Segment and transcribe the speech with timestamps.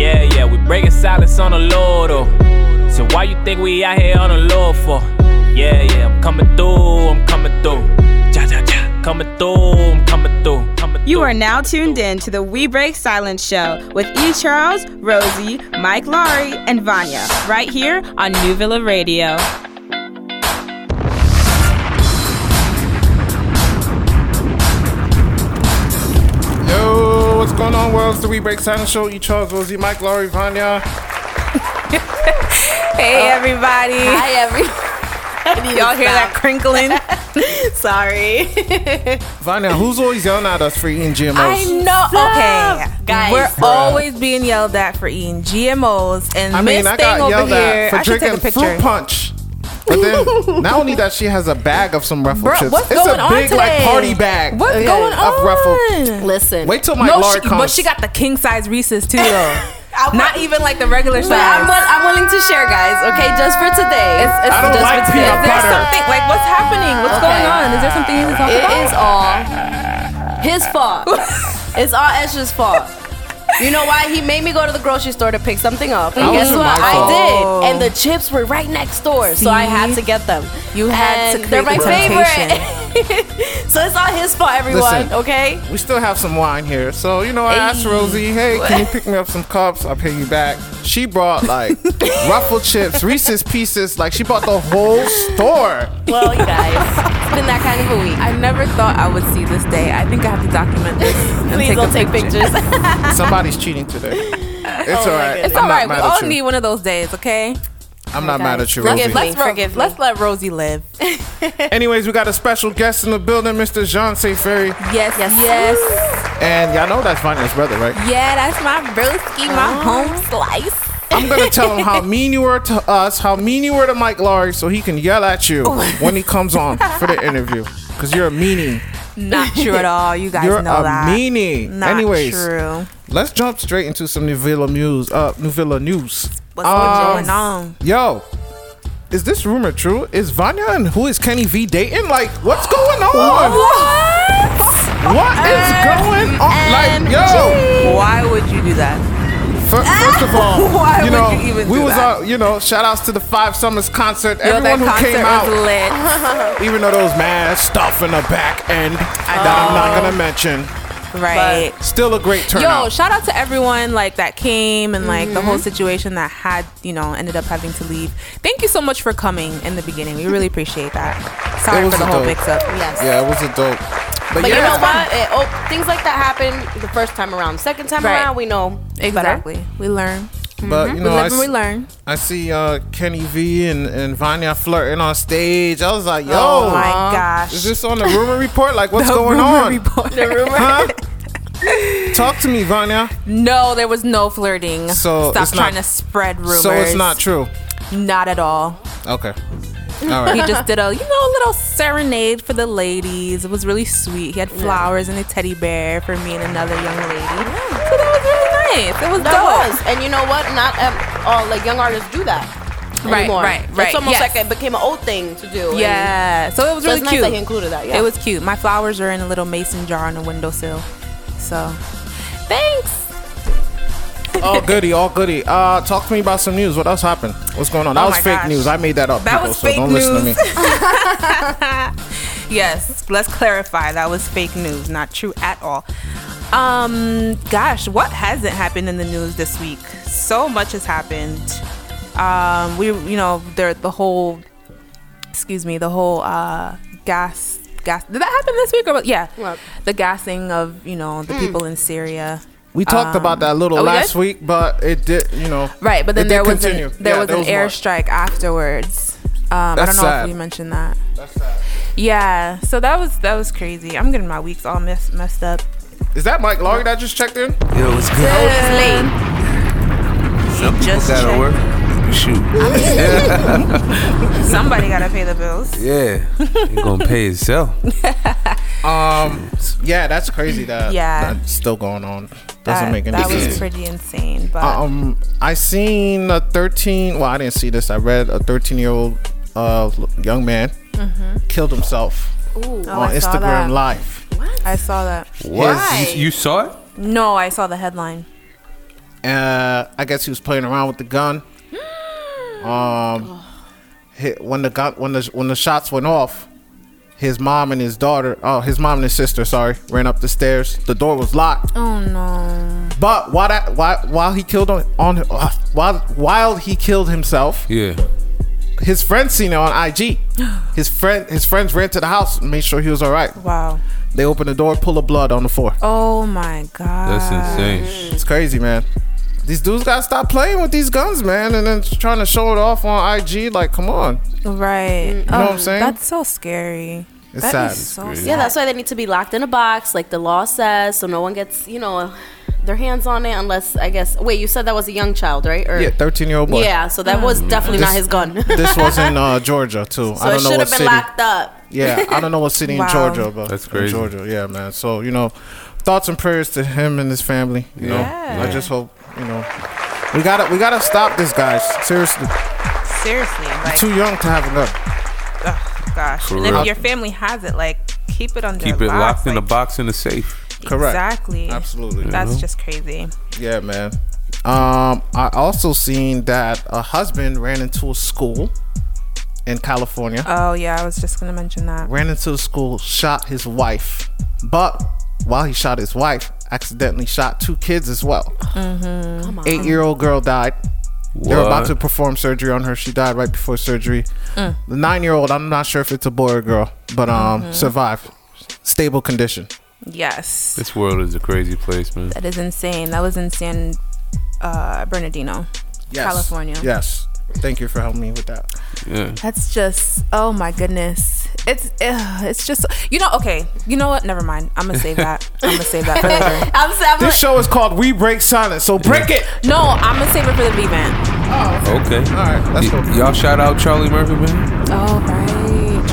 [0.00, 2.24] Yeah, yeah, we breaking silence on the Lord, oh.
[2.88, 4.98] So why you think we out here on the Lord for?
[5.52, 7.82] Yeah, yeah, I'm coming through, I'm coming through.
[8.32, 10.74] Ja, ja, ja, coming through, I'm coming through.
[10.76, 14.32] Coming You through, are now tuned in to the We Break Silence show with E.
[14.32, 19.36] Charlez, Rosie, Mike Laawery, and Vania, right here on New Villa Radio.
[28.10, 28.16] Going on, world?
[28.16, 29.08] It's the We Break Silence Show.
[29.08, 29.18] E.
[29.18, 30.82] Charlez, Rosie, Mike, Laawery, Vania.
[33.00, 33.94] Hey, uh, everybody.
[33.96, 34.62] Hi, every.
[35.78, 36.90] Y'all hear that crinkling?
[37.72, 38.44] Sorry.
[39.40, 41.36] Vania, who's always yelling at us for eating GMOs?
[41.36, 42.06] I know.
[42.12, 43.32] Okay, Guys.
[43.32, 43.62] we're Bruh.
[43.62, 47.30] always being yelled at for eating GMOs, and I mean, Miss I Thing got over
[47.30, 47.88] yelled here.
[47.90, 48.60] for I should take a drinking picture.
[48.60, 49.29] fruit punch.
[49.90, 52.70] But then, not only that, she has a bag of some Ruffle Bro, chips.
[52.72, 54.54] what's it's going a on big, like, party bag.
[54.58, 54.86] What's Okay.
[54.86, 55.44] going Of on?
[55.44, 55.76] Ruffle.
[56.26, 56.68] Listen.
[56.68, 57.60] Wait till my no, Laawery she, comes.
[57.62, 59.54] but she got the king size Reese's too, though.
[60.14, 61.84] Not even like the regular But I'm, size.
[61.90, 63.02] I'm willing to share, guys.
[63.12, 64.22] Okay, just for today.
[64.22, 65.50] It's, it's I don't just like for peanut today.
[65.50, 65.74] Is there butter.
[65.74, 66.94] something like what's happening?
[67.02, 67.26] What's Okay.
[67.26, 67.64] going on?
[67.74, 68.80] Is there something you need to talk It about?
[68.86, 69.28] is all
[70.46, 71.04] his fault.
[71.76, 72.86] it's all Ezra's fault.
[73.62, 74.08] You know why?
[74.12, 76.16] He made me go to the grocery store to pick something up.
[76.16, 76.66] And guess what?
[76.66, 77.70] I did.
[77.70, 79.34] And the chips were right next door.
[79.34, 80.44] So I had to get them.
[80.74, 83.66] You had to And they're my create the favorite.
[83.70, 84.82] so it's all his fault, everyone.
[84.82, 85.12] Listen.
[85.12, 85.60] Okay?
[85.70, 86.90] We still have some wine here.
[86.92, 89.84] So, you know, I asked Rosie, hey, can you pick me up some cups?
[89.84, 90.58] I'll pay you back.
[90.84, 91.78] She brought like
[92.28, 93.98] Ruffle chips, Reese's Pieces.
[93.98, 95.88] Like, she bought the whole store.
[96.08, 98.18] Well, you guys, it's been that kind of a week.
[98.18, 99.92] I never thought I would see this day.
[99.92, 101.14] I think I have to document this.
[101.42, 102.40] and Please take don't take picture.
[102.40, 103.16] pictures.
[103.16, 104.16] Somebody's cheating today.
[104.16, 105.36] It's oh all right.
[105.38, 105.88] It's I'm all not right.
[105.88, 107.54] We all need one of those days, okay?
[108.12, 109.08] I'm not mad at you, Forgive Rosie.
[109.08, 109.14] me.
[109.14, 109.76] Let's, forgive me.
[109.78, 110.82] let's let Rosie live.
[111.72, 113.86] Anyways, we got a special guest in the building, Mr.
[113.86, 114.68] Jean Saintfery.
[114.92, 116.42] Yes, yes, yes.
[116.42, 117.94] And y'all know that's Vania's brother, right?
[118.08, 120.90] Yeah, that's my broski, my home slice.
[121.12, 123.94] I'm gonna tell him how mean you were to us, how mean you were to
[123.94, 125.64] Mike Laawery, so he can yell at you
[126.00, 127.64] when he comes on for the interview.
[127.98, 128.80] Cause you're a meanie.
[129.16, 130.16] Not true at all.
[130.16, 131.08] You guys You're know a that.
[131.14, 131.68] meanie.
[131.68, 132.86] Not Anyways, true.
[133.08, 135.10] let's jump straight into some New Villa news.
[135.10, 136.30] Uh, New Villa news.
[136.64, 137.76] What's Um, going on?
[137.82, 138.22] Yo,
[139.10, 140.06] is this rumor true?
[140.12, 142.08] Is Vania and who is Kenny V dating?
[142.08, 143.50] Like, what's going on?
[145.16, 146.72] What is going on?
[146.72, 147.94] Like, yo.
[147.96, 148.98] Why would you do that?
[149.70, 152.18] First of all, Why you would know, you even we do was that?
[152.18, 154.38] uh, you know, shout outs to the Five Summers concert.
[154.38, 156.62] Yo, Everyone who concert came out, lit.
[156.66, 160.66] even though there was mad stuff in the back end that I'm not gonna mention.
[161.14, 161.72] Right.
[161.80, 162.84] Still a great turnout.
[162.84, 165.62] Yo, shout out to everyone like that came and like the whole mm-hmm.
[165.62, 168.10] situation that had, you know, ended up having to leave.
[168.42, 170.16] Thank you so much for coming in the beginning.
[170.16, 171.16] We really appreciate that.
[171.64, 172.26] Sorry for the whole dope.
[172.26, 172.60] mix up.
[172.62, 172.98] Yes.
[173.02, 173.78] yeah, it was a dope.
[174.32, 175.08] But, But yeah, you know what?
[175.12, 177.58] It, oh, things like that happen the first time around.
[177.58, 178.22] Second time Right.
[178.22, 179.64] around, we know Exactly.
[179.78, 180.28] We learn.
[180.68, 181.86] But you We know, I, we learn.
[182.06, 185.80] I see uh, Kenny V and, and Vania flirting on stage.
[185.82, 186.82] I was like, yo, Oh my
[187.12, 187.52] gosh.
[187.54, 188.74] is this on the rumor report?
[188.74, 189.72] Like, what's The going rumor on?
[189.72, 190.12] report.
[190.14, 190.86] Huh?
[192.14, 193.08] Talk to me, Vania.
[193.26, 194.88] No, there was no flirting.
[194.90, 196.62] So, Stop trying not- to spread rumors.
[196.62, 197.46] So it's not true.
[197.92, 198.78] Not at all.
[199.06, 199.32] Okay.
[200.04, 200.34] All right.
[200.34, 203.44] He just did a, you know, a little serenade for the ladies.
[203.44, 204.32] It was really sweet.
[204.34, 207.20] He had flowers and a teddy bear for me and another young lady.
[207.20, 207.99] So that was really
[208.74, 209.02] nice.
[209.02, 209.70] It was that dope.
[209.70, 209.82] was.
[209.86, 210.44] And you know what?
[210.54, 210.94] Not um,
[211.26, 212.46] all like young artists do that.
[213.04, 213.42] Right, anymore.
[213.42, 213.86] right, right.
[213.88, 214.34] It's almost Yes.
[214.34, 215.72] like it became an old thing to do.
[215.74, 216.50] Yeah.
[216.50, 217.22] So it was So really it's nice cute.
[217.22, 217.86] that he included that.
[217.86, 217.98] Yeah.
[217.98, 218.42] It was cute.
[218.42, 220.80] My flowers are in a little mason jar on the windowsill.
[221.38, 221.68] So
[222.46, 222.98] thanks.
[224.42, 225.42] all goody, all goody.
[225.46, 226.76] Uh, talk to me about some news.
[226.76, 227.34] What else happened?
[227.54, 227.94] What's going on?
[227.94, 228.48] That Oh was fake gosh.
[228.48, 228.66] news.
[228.66, 229.22] I made that up.
[229.24, 230.34] That people, was so fake don't listen to me.
[232.50, 233.92] Yes, let's clarify.
[233.92, 235.84] That was fake news, not true at all.
[236.52, 239.78] Um, gosh, what hasn't happened in the news this week?
[240.04, 241.40] So much has happened.
[242.16, 244.40] Um, we, you know, there the whole,
[245.28, 248.04] excuse me, the whole uh gas gas.
[248.04, 249.06] Did that happen this week or what?
[249.06, 249.58] Yeah, What?
[249.84, 252.40] the gassing of you know the people in Syria.
[252.72, 254.18] We talked about that a little oh, we last did?
[254.18, 255.68] week, but it did, you know.
[255.80, 257.56] Right, but then there was an, there Yeah, was there an was more.
[257.66, 259.18] airstrike afterwards.
[259.50, 260.24] Um, I don't know sad.
[260.24, 260.96] if you mentioned that.
[261.16, 261.60] That's sad.
[261.96, 263.96] Yeah, so that was that was crazy.
[263.98, 265.62] I'm getting my weeks all mess, messed up.
[266.14, 267.52] Is that Mike Laawery that just checked in?
[267.76, 268.28] Yo, what's good?
[268.28, 269.04] It's late.
[270.58, 271.38] Some people just gotta checked.
[271.38, 271.54] work.
[272.12, 272.34] Shoot.
[274.50, 275.72] Somebody gotta pay the bills.
[275.80, 276.26] Yeah.
[276.68, 277.72] You gonna pay yourself.
[278.82, 279.50] Um,
[279.84, 280.64] yeah, that's crazy.
[280.64, 281.34] That Yeah.
[281.34, 282.28] that's still going on.
[282.64, 283.28] Doesn't That, make any sense.
[283.28, 284.48] that was pretty insane.
[284.50, 287.18] But Um, I seen a 13.
[287.18, 287.90] Well, I didn't see this.
[287.90, 289.18] I read a 13 year old
[289.54, 289.90] uh
[290.22, 290.70] young man
[291.48, 293.70] killed himself oh, on I saw Instagram that.
[294.40, 294.66] Live.
[294.66, 295.26] I saw that.
[295.44, 295.76] What?
[295.76, 296.06] Why?
[296.14, 296.76] You, you saw it?
[296.98, 298.24] No, I saw the headline.
[299.22, 301.42] Uh, I guess he was playing around with the gun.
[302.62, 303.42] Um,
[304.12, 306.46] hit, when the gun when the when the shots went off,
[307.16, 310.28] his mom and his daughter, oh, his mom and his sister, sorry, ran up the
[310.28, 310.76] stairs.
[310.84, 311.72] The door was locked.
[311.74, 312.88] Oh no.
[313.00, 317.64] But while that while, while he killed on on uh, while while he killed himself,
[317.70, 317.94] Yeah.
[318.82, 320.18] his friends seen it on IG.
[320.76, 323.34] His friend his friends ran to the house and made sure he was all right.
[323.38, 323.80] Wow.
[324.14, 325.72] They open the door, pull of blood on the floor.
[325.82, 327.08] Oh my god.
[327.20, 328.12] That's insane.
[328.12, 328.84] It's crazy, man.
[329.46, 332.58] These dudes gotta stop playing with these guns, man, and then trying to show it
[332.58, 333.52] off on IG.
[333.52, 335.08] Like, come on, Right.
[335.08, 335.80] You know what I'm saying?
[335.80, 337.06] That's so scary.
[337.32, 337.70] it's That sad.
[337.72, 338.26] is so sad.
[338.26, 340.96] Yeah, that's why they need to be locked in a box, like the law says,
[340.96, 342.12] so no one gets, you know,
[342.64, 344.16] their hands on it unless I guess.
[344.18, 345.66] Wait, you said that was a young child, right?
[345.68, 346.62] Or yeah, thirteen year old boy.
[346.62, 348.34] yeah, so that was definitely not his gun.
[348.34, 350.14] This was in uh, Georgia too.
[350.14, 350.84] so I it don't know should what have been city.
[350.84, 351.59] locked up.
[351.70, 353.92] Yeah, I don't know what city in Georgia, but That's in crazy.
[353.92, 354.72] Georgia, yeah, man.
[354.72, 355.28] So you know,
[355.78, 357.66] thoughts and prayers to him and his family.
[357.78, 358.44] You know, Yeah.
[358.46, 359.44] I just hope you know
[360.14, 361.62] we gotta we gotta stop this, guys.
[361.86, 362.26] Seriously,
[363.02, 363.46] Seriously.
[363.46, 364.68] Like, too young to have a gun.
[365.46, 366.26] ugh, gosh.
[366.28, 366.56] For and real.
[366.60, 367.78] if your family has it, like,
[368.08, 370.36] keep it under Keep it lock, locked in a box in a safe.
[370.66, 370.94] Correct.
[370.94, 371.48] Exactly.
[371.48, 372.04] Absolutely.
[372.04, 373.08] That's just crazy.
[373.38, 373.92] Yeah, man.
[374.44, 378.50] Um, I also seen that a husband ran into a school
[379.46, 380.22] in California.
[380.26, 381.88] Oh yeah, I was just gonna mention that.
[381.88, 384.10] ran into the school, shot his wife,
[384.44, 384.82] but
[385.26, 388.24] while he shot his wife, accidentally shot two kids as well.
[388.54, 389.48] Come on.
[389.48, 390.54] Eight-year-old girl died.
[391.14, 392.76] They were about to perform surgery on her.
[392.76, 394.04] She died right before surgery.
[394.36, 398.08] The nine-year-old, I'm not sure if it's a boy or girl, but um, survived.
[398.62, 399.48] Stable condition.
[399.86, 400.54] Yes.
[400.54, 402.10] This world is a crazy place, man.
[402.10, 402.90] That is insane.
[402.90, 403.74] That was in San
[404.40, 405.46] uh, Bernardino,
[405.90, 406.04] Yes.
[406.06, 406.54] California.
[406.62, 407.08] Yes.
[407.34, 408.52] Thank you for helping me with that.
[408.86, 409.12] Yeah.
[409.22, 411.28] That's just oh my goodness.
[411.46, 413.46] It's ugh, it's just you know okay.
[413.66, 414.04] You know what?
[414.04, 414.50] Never mind.
[414.56, 415.28] I'm gonna save that.
[415.42, 416.50] I'm gonna save that for later.
[416.54, 419.24] I'm, s- I'm This show is called We Break Silence, so break it.
[419.44, 420.92] No, I'm gonna save it for the V man.
[421.32, 421.98] Oh, okay.
[422.10, 422.92] All right, let's Y- go.
[422.96, 424.66] y'all shout out Charlie Murphy, man.
[424.70, 425.39] Oh right,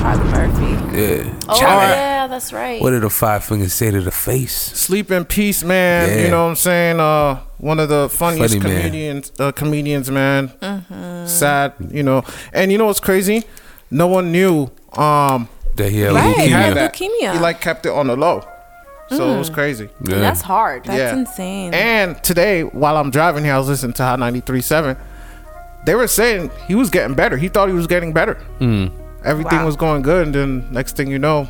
[0.07, 0.98] Charlie Murphy.
[0.98, 1.39] Yeah.
[1.50, 1.88] oh Charlie.
[1.92, 2.81] yeah, that's right.
[2.81, 4.54] What did the five fingers say to the face?
[4.56, 6.07] Sleep in peace, man.
[6.09, 6.25] Yeah.
[6.25, 7.00] You know what I'm saying?
[7.01, 8.81] Uh, one of the funniest Funny man.
[8.83, 10.48] comedians, uh, comedians, man.
[10.62, 11.27] Mm-hmm.
[11.27, 12.24] Sad, you know.
[12.54, 13.44] And you know what's crazy?
[13.92, 14.69] No one knew.
[14.94, 16.38] Um, That he had Right.
[16.38, 16.75] he had leukemia.
[16.75, 16.94] that.
[16.94, 17.33] Leukemia.
[17.33, 18.48] He like kept it on the low,
[19.10, 19.89] so it was crazy.
[20.06, 20.19] Yeah.
[20.19, 20.86] That's hard.
[20.86, 21.74] That's yeah, insane.
[21.74, 24.98] And today, while I'm driving here, I was listening to Hot 93.7.
[25.86, 27.36] They were saying he was getting better.
[27.36, 28.36] He thought he was getting better.
[28.60, 28.92] Mm.
[29.27, 29.65] Everything Wow.
[29.65, 31.47] was going good, and then next thing you know,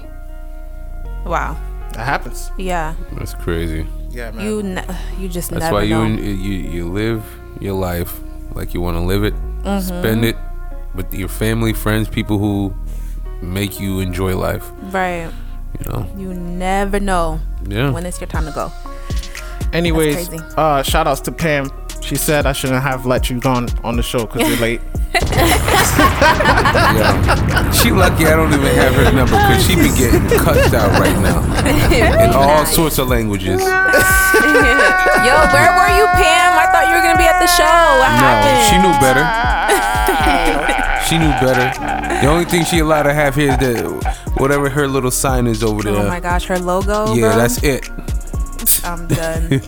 [1.25, 1.55] wow.
[1.93, 2.51] that happens.
[2.57, 2.95] Yeah.
[3.13, 3.85] That's crazy.
[4.09, 4.45] Yeah, man.
[4.45, 4.85] You ne-
[5.19, 6.05] you just That's never why you know.
[6.05, 7.21] you you live
[7.61, 8.19] your life
[8.55, 9.33] like you want to live it,
[9.81, 10.35] spend it
[10.95, 12.73] with your family, friends, people who
[13.41, 14.65] make you enjoy life.
[14.91, 15.29] right.
[15.79, 16.09] You know.
[16.17, 17.39] You never know
[17.69, 17.91] Yeah.
[17.91, 18.71] when it's your time to go.
[19.73, 21.69] Anyways, uh, shout outs to Pam.
[22.07, 24.79] She said I shouldn't have let you on on the show because you're late.
[25.13, 25.19] Yeah.
[27.71, 31.17] She lucky I don't even have her number because she be getting cussed out right
[31.19, 31.43] now
[32.23, 33.59] in all sorts of languages.
[33.61, 33.67] Yo,
[35.51, 36.55] where were you, Pam?
[36.55, 37.99] I thought you were gonna be at the show.
[37.99, 38.63] What No, happened?
[38.71, 39.25] she knew better.
[41.07, 41.71] She knew better.
[42.21, 43.85] The only thing she allowed to have here is that
[44.35, 46.03] whatever her little sign is over oh there.
[46.03, 47.13] Oh my gosh, her logo.
[47.13, 47.37] yeah, bro?
[47.37, 47.89] that's it.
[48.83, 49.49] I'm done.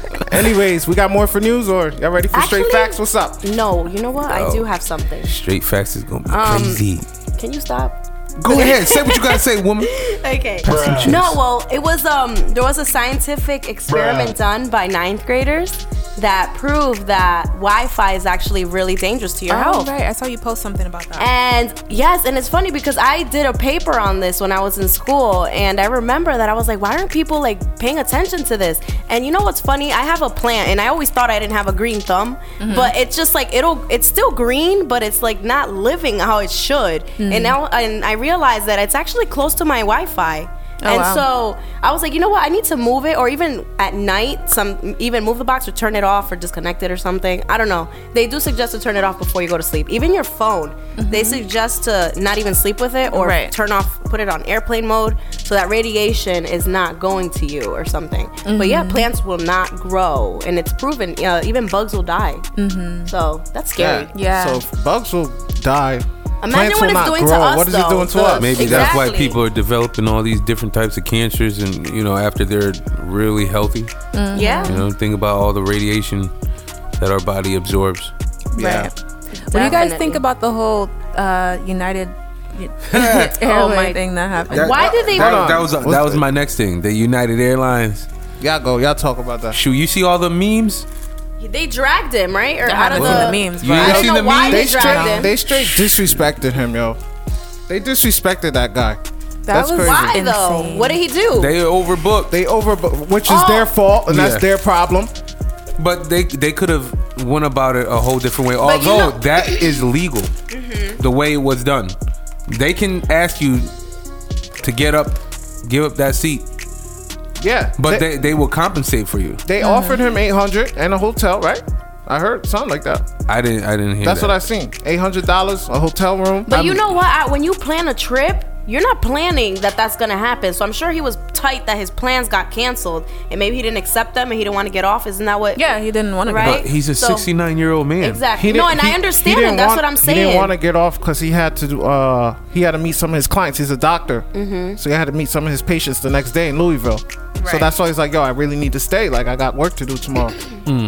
[0.34, 2.98] Anyways, we got more for news or y'all ready for straight facts?
[2.98, 3.42] What's up?
[3.44, 4.30] No, you know what?
[4.30, 4.52] I Oh.
[4.52, 5.24] do have something.
[5.26, 7.00] Straight facts is gonna be Um, crazy.
[7.38, 8.03] Can you stop?
[8.42, 9.86] Go ahead, say what you gotta say, woman.
[10.24, 10.60] Okay.
[10.64, 11.06] some chips.
[11.06, 15.86] No, well, it was um there was a scientific experiment done by ninth graders
[16.18, 19.88] that proved that Wi-Fi is actually really dangerous to your oh, health.
[19.88, 20.02] right.
[20.02, 21.20] I saw you post something about that.
[21.20, 24.78] And yes, and it's funny because I did a paper on this when I was
[24.78, 28.44] in school, and I remember that I was like, why aren't people like paying attention
[28.44, 28.80] to this?
[29.08, 29.92] And you know what's funny?
[29.92, 32.96] I have a plant, and I always thought I didn't have a green thumb, but
[32.96, 37.04] it's just like it'll, it's still green, but it's like not living how it should.
[37.18, 40.38] And now, and I realized that it's actually close to my Wi-Fi.
[40.82, 41.14] Oh, and wow.
[41.14, 42.42] so I was like, you know what?
[42.44, 45.72] I need to move it, or even at night, some even move the box or
[45.72, 47.42] turn it off or disconnect it or something.
[47.48, 47.88] I don't know.
[48.12, 49.88] They do suggest to turn it off before you go to sleep.
[49.88, 51.36] Even your phone, they mm-hmm.
[51.36, 53.52] suggest to not even sleep with it or Right.
[53.52, 57.64] turn off, put it on airplane mode, so that radiation is not going to you
[57.78, 58.26] or something.
[58.44, 58.90] But yeah, mm-hmm.
[58.90, 61.14] plants will not grow, and it's proven.
[61.24, 62.36] Uh, even bugs will die.
[62.56, 63.06] Mm-hmm.
[63.06, 64.08] So that's scary.
[64.16, 64.44] Yeah.
[64.46, 66.00] So if bugs will die.
[66.44, 67.42] Imagine plants what will it's not doing to grow.
[67.42, 68.42] us, What is it doing to us?
[68.42, 72.16] Maybe that's why people are developing all these different types of cancers, and you know,
[72.16, 73.86] after they're really healthy.
[74.14, 74.68] Yeah.
[74.70, 76.30] You know, think about all the radiation
[77.00, 78.12] that our body absorbs.
[78.58, 78.82] Yeah.
[78.82, 79.00] Right.
[79.50, 82.08] What do you guys think about the whole uh, United
[82.92, 84.58] Oh my- thing that happened?
[84.60, 85.18] That- Why did they?
[85.18, 86.80] That, that was that was my next thing.
[86.82, 88.06] The United Airlines.
[88.40, 88.78] Y'all go.
[88.78, 89.54] Y'all talk about that.
[89.54, 90.86] Shoot, you see all the memes?
[91.48, 93.74] They dragged him right or I out of haven't the seen the memes, You but
[93.78, 94.52] ain't I don't seen know the why memes?
[94.52, 95.22] they They straight, dragged him.
[95.22, 96.96] they straight disrespected him, yo.
[97.68, 98.96] They disrespected that guy.
[99.42, 99.90] That's was crazy.
[99.90, 100.60] Why though?
[100.60, 100.78] Insane.
[100.78, 101.40] What did he do?
[101.42, 102.30] They overbooked.
[102.30, 103.44] They over, which is Oh.
[103.48, 104.28] their fault, and Yeah.
[104.28, 105.06] that's their problem.
[105.80, 106.92] But they they could have
[107.24, 108.56] went about it a whole different way.
[108.56, 110.96] But you Although know- that is legal, mm-hmm.
[111.02, 111.90] the way it was done.
[112.48, 113.60] They can ask you
[114.62, 115.08] to get up,
[115.68, 116.40] give up that seat,
[117.44, 119.32] Yeah, but they they, they will compensate for you.
[119.46, 121.62] they offered him eight hundred and a hotel, right?
[122.06, 123.00] I heard something like that.
[123.28, 124.28] I didn't I didn't hear That's that.
[124.28, 124.70] what I seen.
[124.84, 126.44] Eight hundred dollars, a hotel room.
[126.44, 127.06] But I'm- you know what?
[127.06, 130.52] I, when you plan a trip, you're not planning that that's gonna happen.
[130.52, 133.78] So I'm sure he was tight that his plans got canceled, and maybe he didn't
[133.78, 135.06] accept them and he didn't want to get off.
[135.06, 135.58] Isn't that what?
[135.58, 136.62] yeah, he didn't want to Right?
[136.62, 138.04] But he's a So- 69 year old man.
[138.04, 138.52] Exactly.
[138.52, 140.18] He no, didn't- and I understand he That's want- what I'm saying.
[140.18, 141.82] He didn't want to get off because he had to.
[141.84, 143.58] Uh, he had to meet some of his clients.
[143.58, 144.76] He's a doctor, mm-hmm.
[144.76, 147.00] so he had to meet some of his patients the next day in Louisville.
[147.52, 149.08] So that's why he's like, "Yo, I really need to stay.
[149.08, 150.32] Like, I got work to do tomorrow."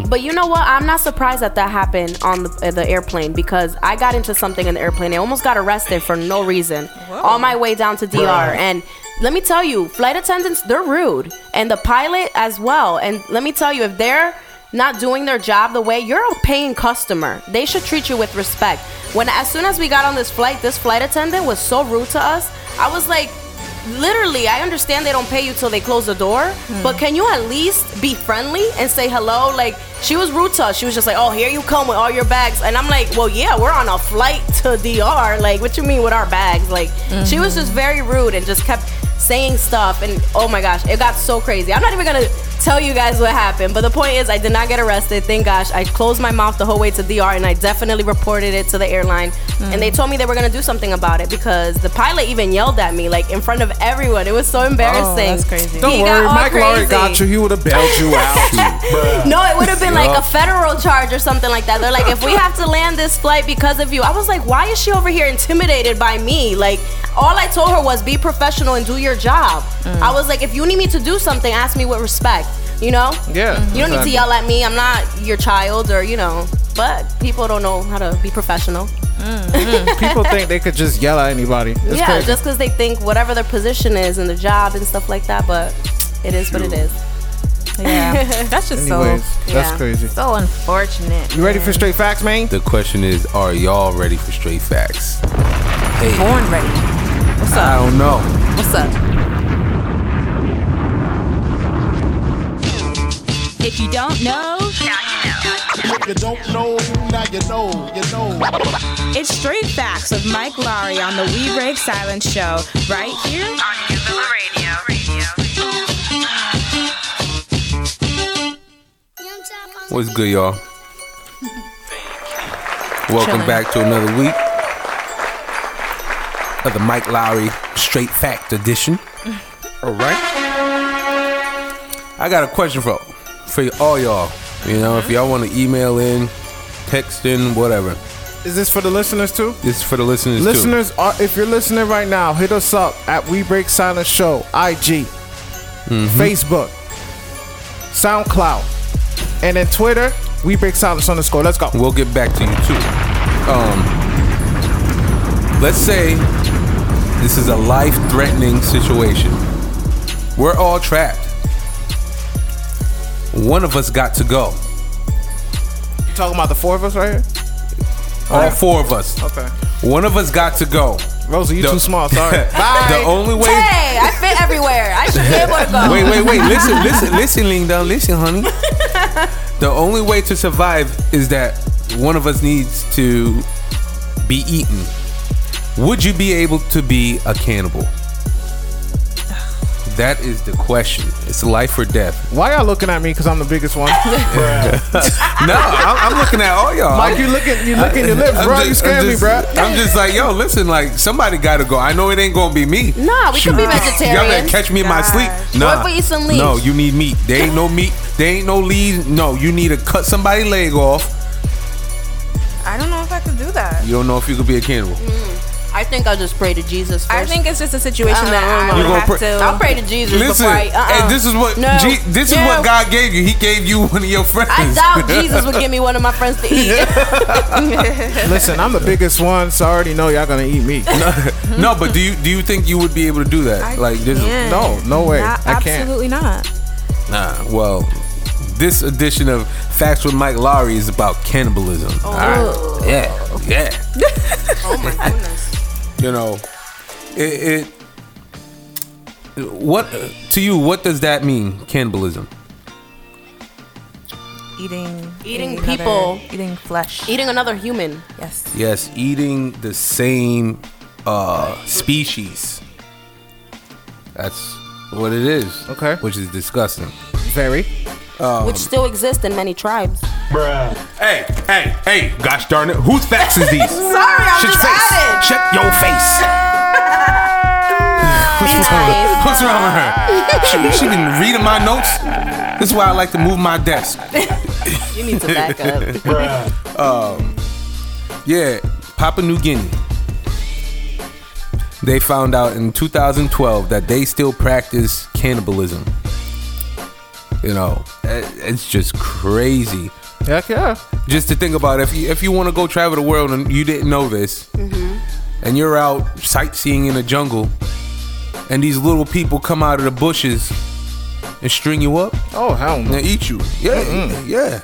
[0.09, 0.61] But you know what?
[0.61, 4.33] I'm not surprised that that happened on the, uh, the airplane because I got into
[4.33, 5.13] something in the airplane.
[5.13, 8.53] I almost got arrested for no reason on my way down to DR.
[8.57, 8.83] And
[9.21, 11.33] let me tell you, flight attendants, they're rude.
[11.53, 12.97] And the pilot as well.
[12.97, 14.33] And let me tell you, if they're
[14.73, 18.33] not doing their job the way you're a paying customer, they should treat you with
[18.35, 18.81] respect.
[19.13, 22.09] When as soon as we got on this flight, this flight attendant was so rude
[22.09, 22.49] to us.
[22.79, 23.29] I was like,
[23.99, 26.53] literally i understand they don't pay you till they close the door
[26.83, 29.55] but can you at least be friendly and say hello?
[29.55, 30.77] Like she was rude to us.
[30.77, 32.61] She was just like oh here you come with all your bags.
[32.61, 36.03] And i'm like well yeah we're on a flight to dr like what you mean
[36.03, 36.69] with our bags?
[36.69, 36.89] Like
[37.25, 38.83] she was just very rude and just kept
[39.19, 40.01] saying stuff.
[40.03, 41.73] And oh my gosh it got so crazy.
[41.73, 42.27] I'm not even gonna
[42.59, 45.23] tell you guys what happened but the point is i did not get arrested.
[45.23, 48.53] Thank gosh i closed my mouth the whole way to dr and i definitely reported
[48.53, 49.31] it to the airline.
[49.59, 52.51] And they told me they were gonna do something about it because the pilot even
[52.53, 54.27] yelled at me like in front of everyone.
[54.27, 55.03] It was so embarrassing.
[55.03, 55.79] Oh, that's crazy.
[55.79, 57.25] Don't He worry, Mike Laawery got you.
[57.25, 59.25] He would have bailed you out.
[59.27, 61.81] No, it would have been like a federal charge or something like that.
[61.81, 64.45] They're like, if we have to land this flight because of you, I was like,
[64.45, 66.55] why is she over here intimidated by me?
[66.55, 66.79] Like,
[67.15, 69.63] all I told her was be professional and do your job.
[69.83, 70.01] Mm.
[70.01, 72.47] I was like, if you need me to do something, ask me with respect.
[72.81, 73.11] You know?
[73.33, 74.63] Yeah, You don't need to yell at me.
[74.63, 76.45] I'm not your child or, you know.
[76.75, 78.87] But people don't know how to be professional.
[79.17, 79.99] Mm-hmm.
[80.07, 81.71] People think they could just yell at anybody.
[81.71, 82.27] It's yeah, crazy.
[82.27, 85.47] just because they think whatever their position is in the job and stuff like that.
[85.47, 85.73] But
[86.23, 86.91] it is what it is.
[87.79, 89.77] Yeah, that's just Anyways, so that's yeah.
[89.77, 90.07] crazy.
[90.07, 91.35] so unfortunate.
[91.35, 92.47] You ready for straight facts, man?
[92.47, 95.19] The question is, are y'all ready for straight facts?
[95.99, 96.67] Hey, Born ready.
[97.39, 97.59] What's up?
[97.59, 98.17] I don't know.
[98.55, 98.91] What's up?
[103.59, 104.97] If you don't know, now
[106.07, 106.77] You don't know,
[107.11, 108.39] now you know, you know.
[109.13, 113.75] it's Straight Facts with Mike Laawery on the We Break Silence show right here on
[113.89, 114.96] New Villa Radio.
[119.89, 120.51] What's good, y'all?
[123.09, 123.47] Welcome Chilling.
[123.47, 124.35] back to another week
[126.65, 128.99] of the Mike Laawery Straight Fact Edition.
[129.81, 130.17] All right.
[132.19, 132.97] I got a question for
[133.47, 134.29] for all y'all.
[134.65, 135.13] You know, if mm-hmm.
[135.13, 136.27] y'all want to email in,
[136.87, 137.91] text in, whatever.
[138.43, 139.53] Is this for the listeners too?
[139.63, 140.45] This is for the listeners, too.
[140.45, 144.39] Listeners, are, if you're listening right now, hit us up at We Break Silence Show,
[144.53, 146.07] IG, mm-hmm.
[146.19, 146.67] Facebook,
[147.93, 148.76] SoundCloud,
[149.43, 150.11] and then Twitter,
[150.45, 151.43] We Break Silence underscore.
[151.43, 151.69] Let's go.
[151.73, 153.51] We'll get back to you too.
[153.51, 153.79] Um,
[155.61, 156.15] let's say
[157.21, 159.31] this is a life-threatening situation.
[160.37, 161.19] We're all trapped.
[163.33, 164.53] One of us got to go.
[166.07, 167.23] You talking about the four of us right here?
[168.31, 169.21] All four of us.
[169.23, 169.47] Okay.
[169.87, 170.97] One of us got to go.
[171.29, 172.09] Rosa, you The- too small.
[172.09, 172.37] Sorry.
[172.53, 172.85] Bye.
[172.89, 173.45] The only way.
[173.49, 174.93] Hey, I fit everywhere.
[174.97, 175.91] I should be able to go.
[175.91, 176.41] Wait, wait, wait.
[176.47, 177.83] Listen, listen, listen, Linda.
[177.83, 178.41] Listen, honey.
[179.59, 181.57] The only way to survive is that
[181.97, 183.41] one of us needs to
[184.27, 184.83] be eaten.
[185.79, 187.81] Would you be able to be a cannibal?
[189.97, 191.05] That is the question.
[191.25, 192.31] It's life or death.
[192.31, 193.09] Why y'all looking at me?
[193.09, 193.89] Because I'm the biggest one.
[195.47, 196.97] No, I'm, I'm looking at all y'all.
[196.97, 198.57] Mike, you looking, you licking your lips, I'm bro.
[198.57, 199.41] just- you scared I'm me, bro.
[199.55, 201.77] I'm just like, yo, listen, like somebody got to go.
[201.79, 202.93] I know it ain't gonna be me.
[202.97, 204.15] Nah, we could be vegetarian.
[204.15, 204.51] Y'all better vegetarians.
[204.51, 205.27] catch me in my sleep.
[205.29, 205.55] Gosh.
[205.55, 206.39] Nah, What if we eat some leaves?
[206.39, 207.15] No, you need meat.
[207.27, 207.93] There ain't no meat.
[208.17, 209.07] There ain't no lead.
[209.07, 211.13] No, you need to cut somebody leg off.
[212.65, 213.85] I don't know if I could do that.
[213.85, 214.97] You don't know if you could be a cannibal.
[215.73, 217.11] I think I'll just pray to Jesus first.
[217.11, 219.27] I think it's just a situation Uh, that I You would gonna have pray- to.
[219.43, 220.67] I'll pray to Jesus Listen, before I.
[220.69, 221.01] Uh-uh.
[221.03, 221.77] and this is what No.
[221.79, 223.23] G- this is what God gave you.
[223.23, 224.49] He gave you one of your friends.
[224.51, 226.71] I doubt Jesus would give me one of my friends to eat.
[228.31, 230.81] Listen, I'm the biggest one, so I already know y'all gonna eat me.
[231.59, 233.61] no, but do you do you think you would be able to do that?
[233.61, 234.17] I like this?
[234.19, 234.49] can't.
[234.49, 235.19] No, no way.
[235.19, 235.81] Not- I can't.
[235.81, 236.51] Absolutely not.
[237.11, 237.87] Nah, well,
[238.57, 241.91] this edition of Facts with Mike Laawery is about cannibalism.
[242.05, 242.81] All right.
[242.85, 243.69] Yeah, yeah.
[244.65, 246.01] Oh my goodness.
[246.01, 246.37] You know,
[247.15, 247.67] it.
[247.67, 247.73] it
[249.51, 249.85] what
[250.31, 250.57] to you?
[250.57, 251.59] What does that mean?
[251.67, 252.27] Cannibalism.
[254.59, 256.19] Eating, Eating another- people.
[256.31, 257.07] eating flesh.
[257.07, 258.01] Eating another human.
[258.17, 258.51] yes.
[258.55, 260.59] Yes, eating the same
[261.05, 262.59] uh, species.
[264.15, 264.55] That's
[264.93, 265.69] what it is.
[265.69, 265.95] Okay.
[266.01, 266.87] Which is disgusting.
[267.35, 267.67] Very.
[268.45, 270.01] Which still exist in many tribes.
[270.29, 270.73] Bruh.
[270.97, 272.13] Hey, hey, hey!
[272.23, 272.75] Gosh darn it!
[272.77, 273.69] Whose facts is these?
[273.69, 274.91] Sorry, I'm Shut your just face!
[274.91, 275.21] adding.
[275.27, 276.23] Shut your face!
[278.39, 279.25] What's wrong, Nice.
[279.25, 279.91] what's wrong with her?
[280.45, 281.97] She, she been reading my notes.
[282.59, 283.99] This is why I like to move my desk.
[284.95, 286.79] You need to back up.
[286.79, 287.35] Um
[288.25, 288.59] Yeah,
[288.97, 289.69] Papua New Guinea.
[291.83, 295.85] They found out in 2012 that they still practice cannibalism.
[297.43, 299.89] You know, it's just crazy.
[300.25, 300.75] Heck yeah.
[301.07, 303.51] Just to think about if you if you want to go travel the world and
[303.51, 304.97] you didn't know this, mm-hmm.
[305.43, 307.47] and you're out sightseeing in the jungle,
[308.49, 310.51] and these little people come out of the bushes
[311.41, 312.95] and string you up Oh hell no.
[312.97, 313.39] and eat you.
[313.61, 314.61] Yeah, yeah.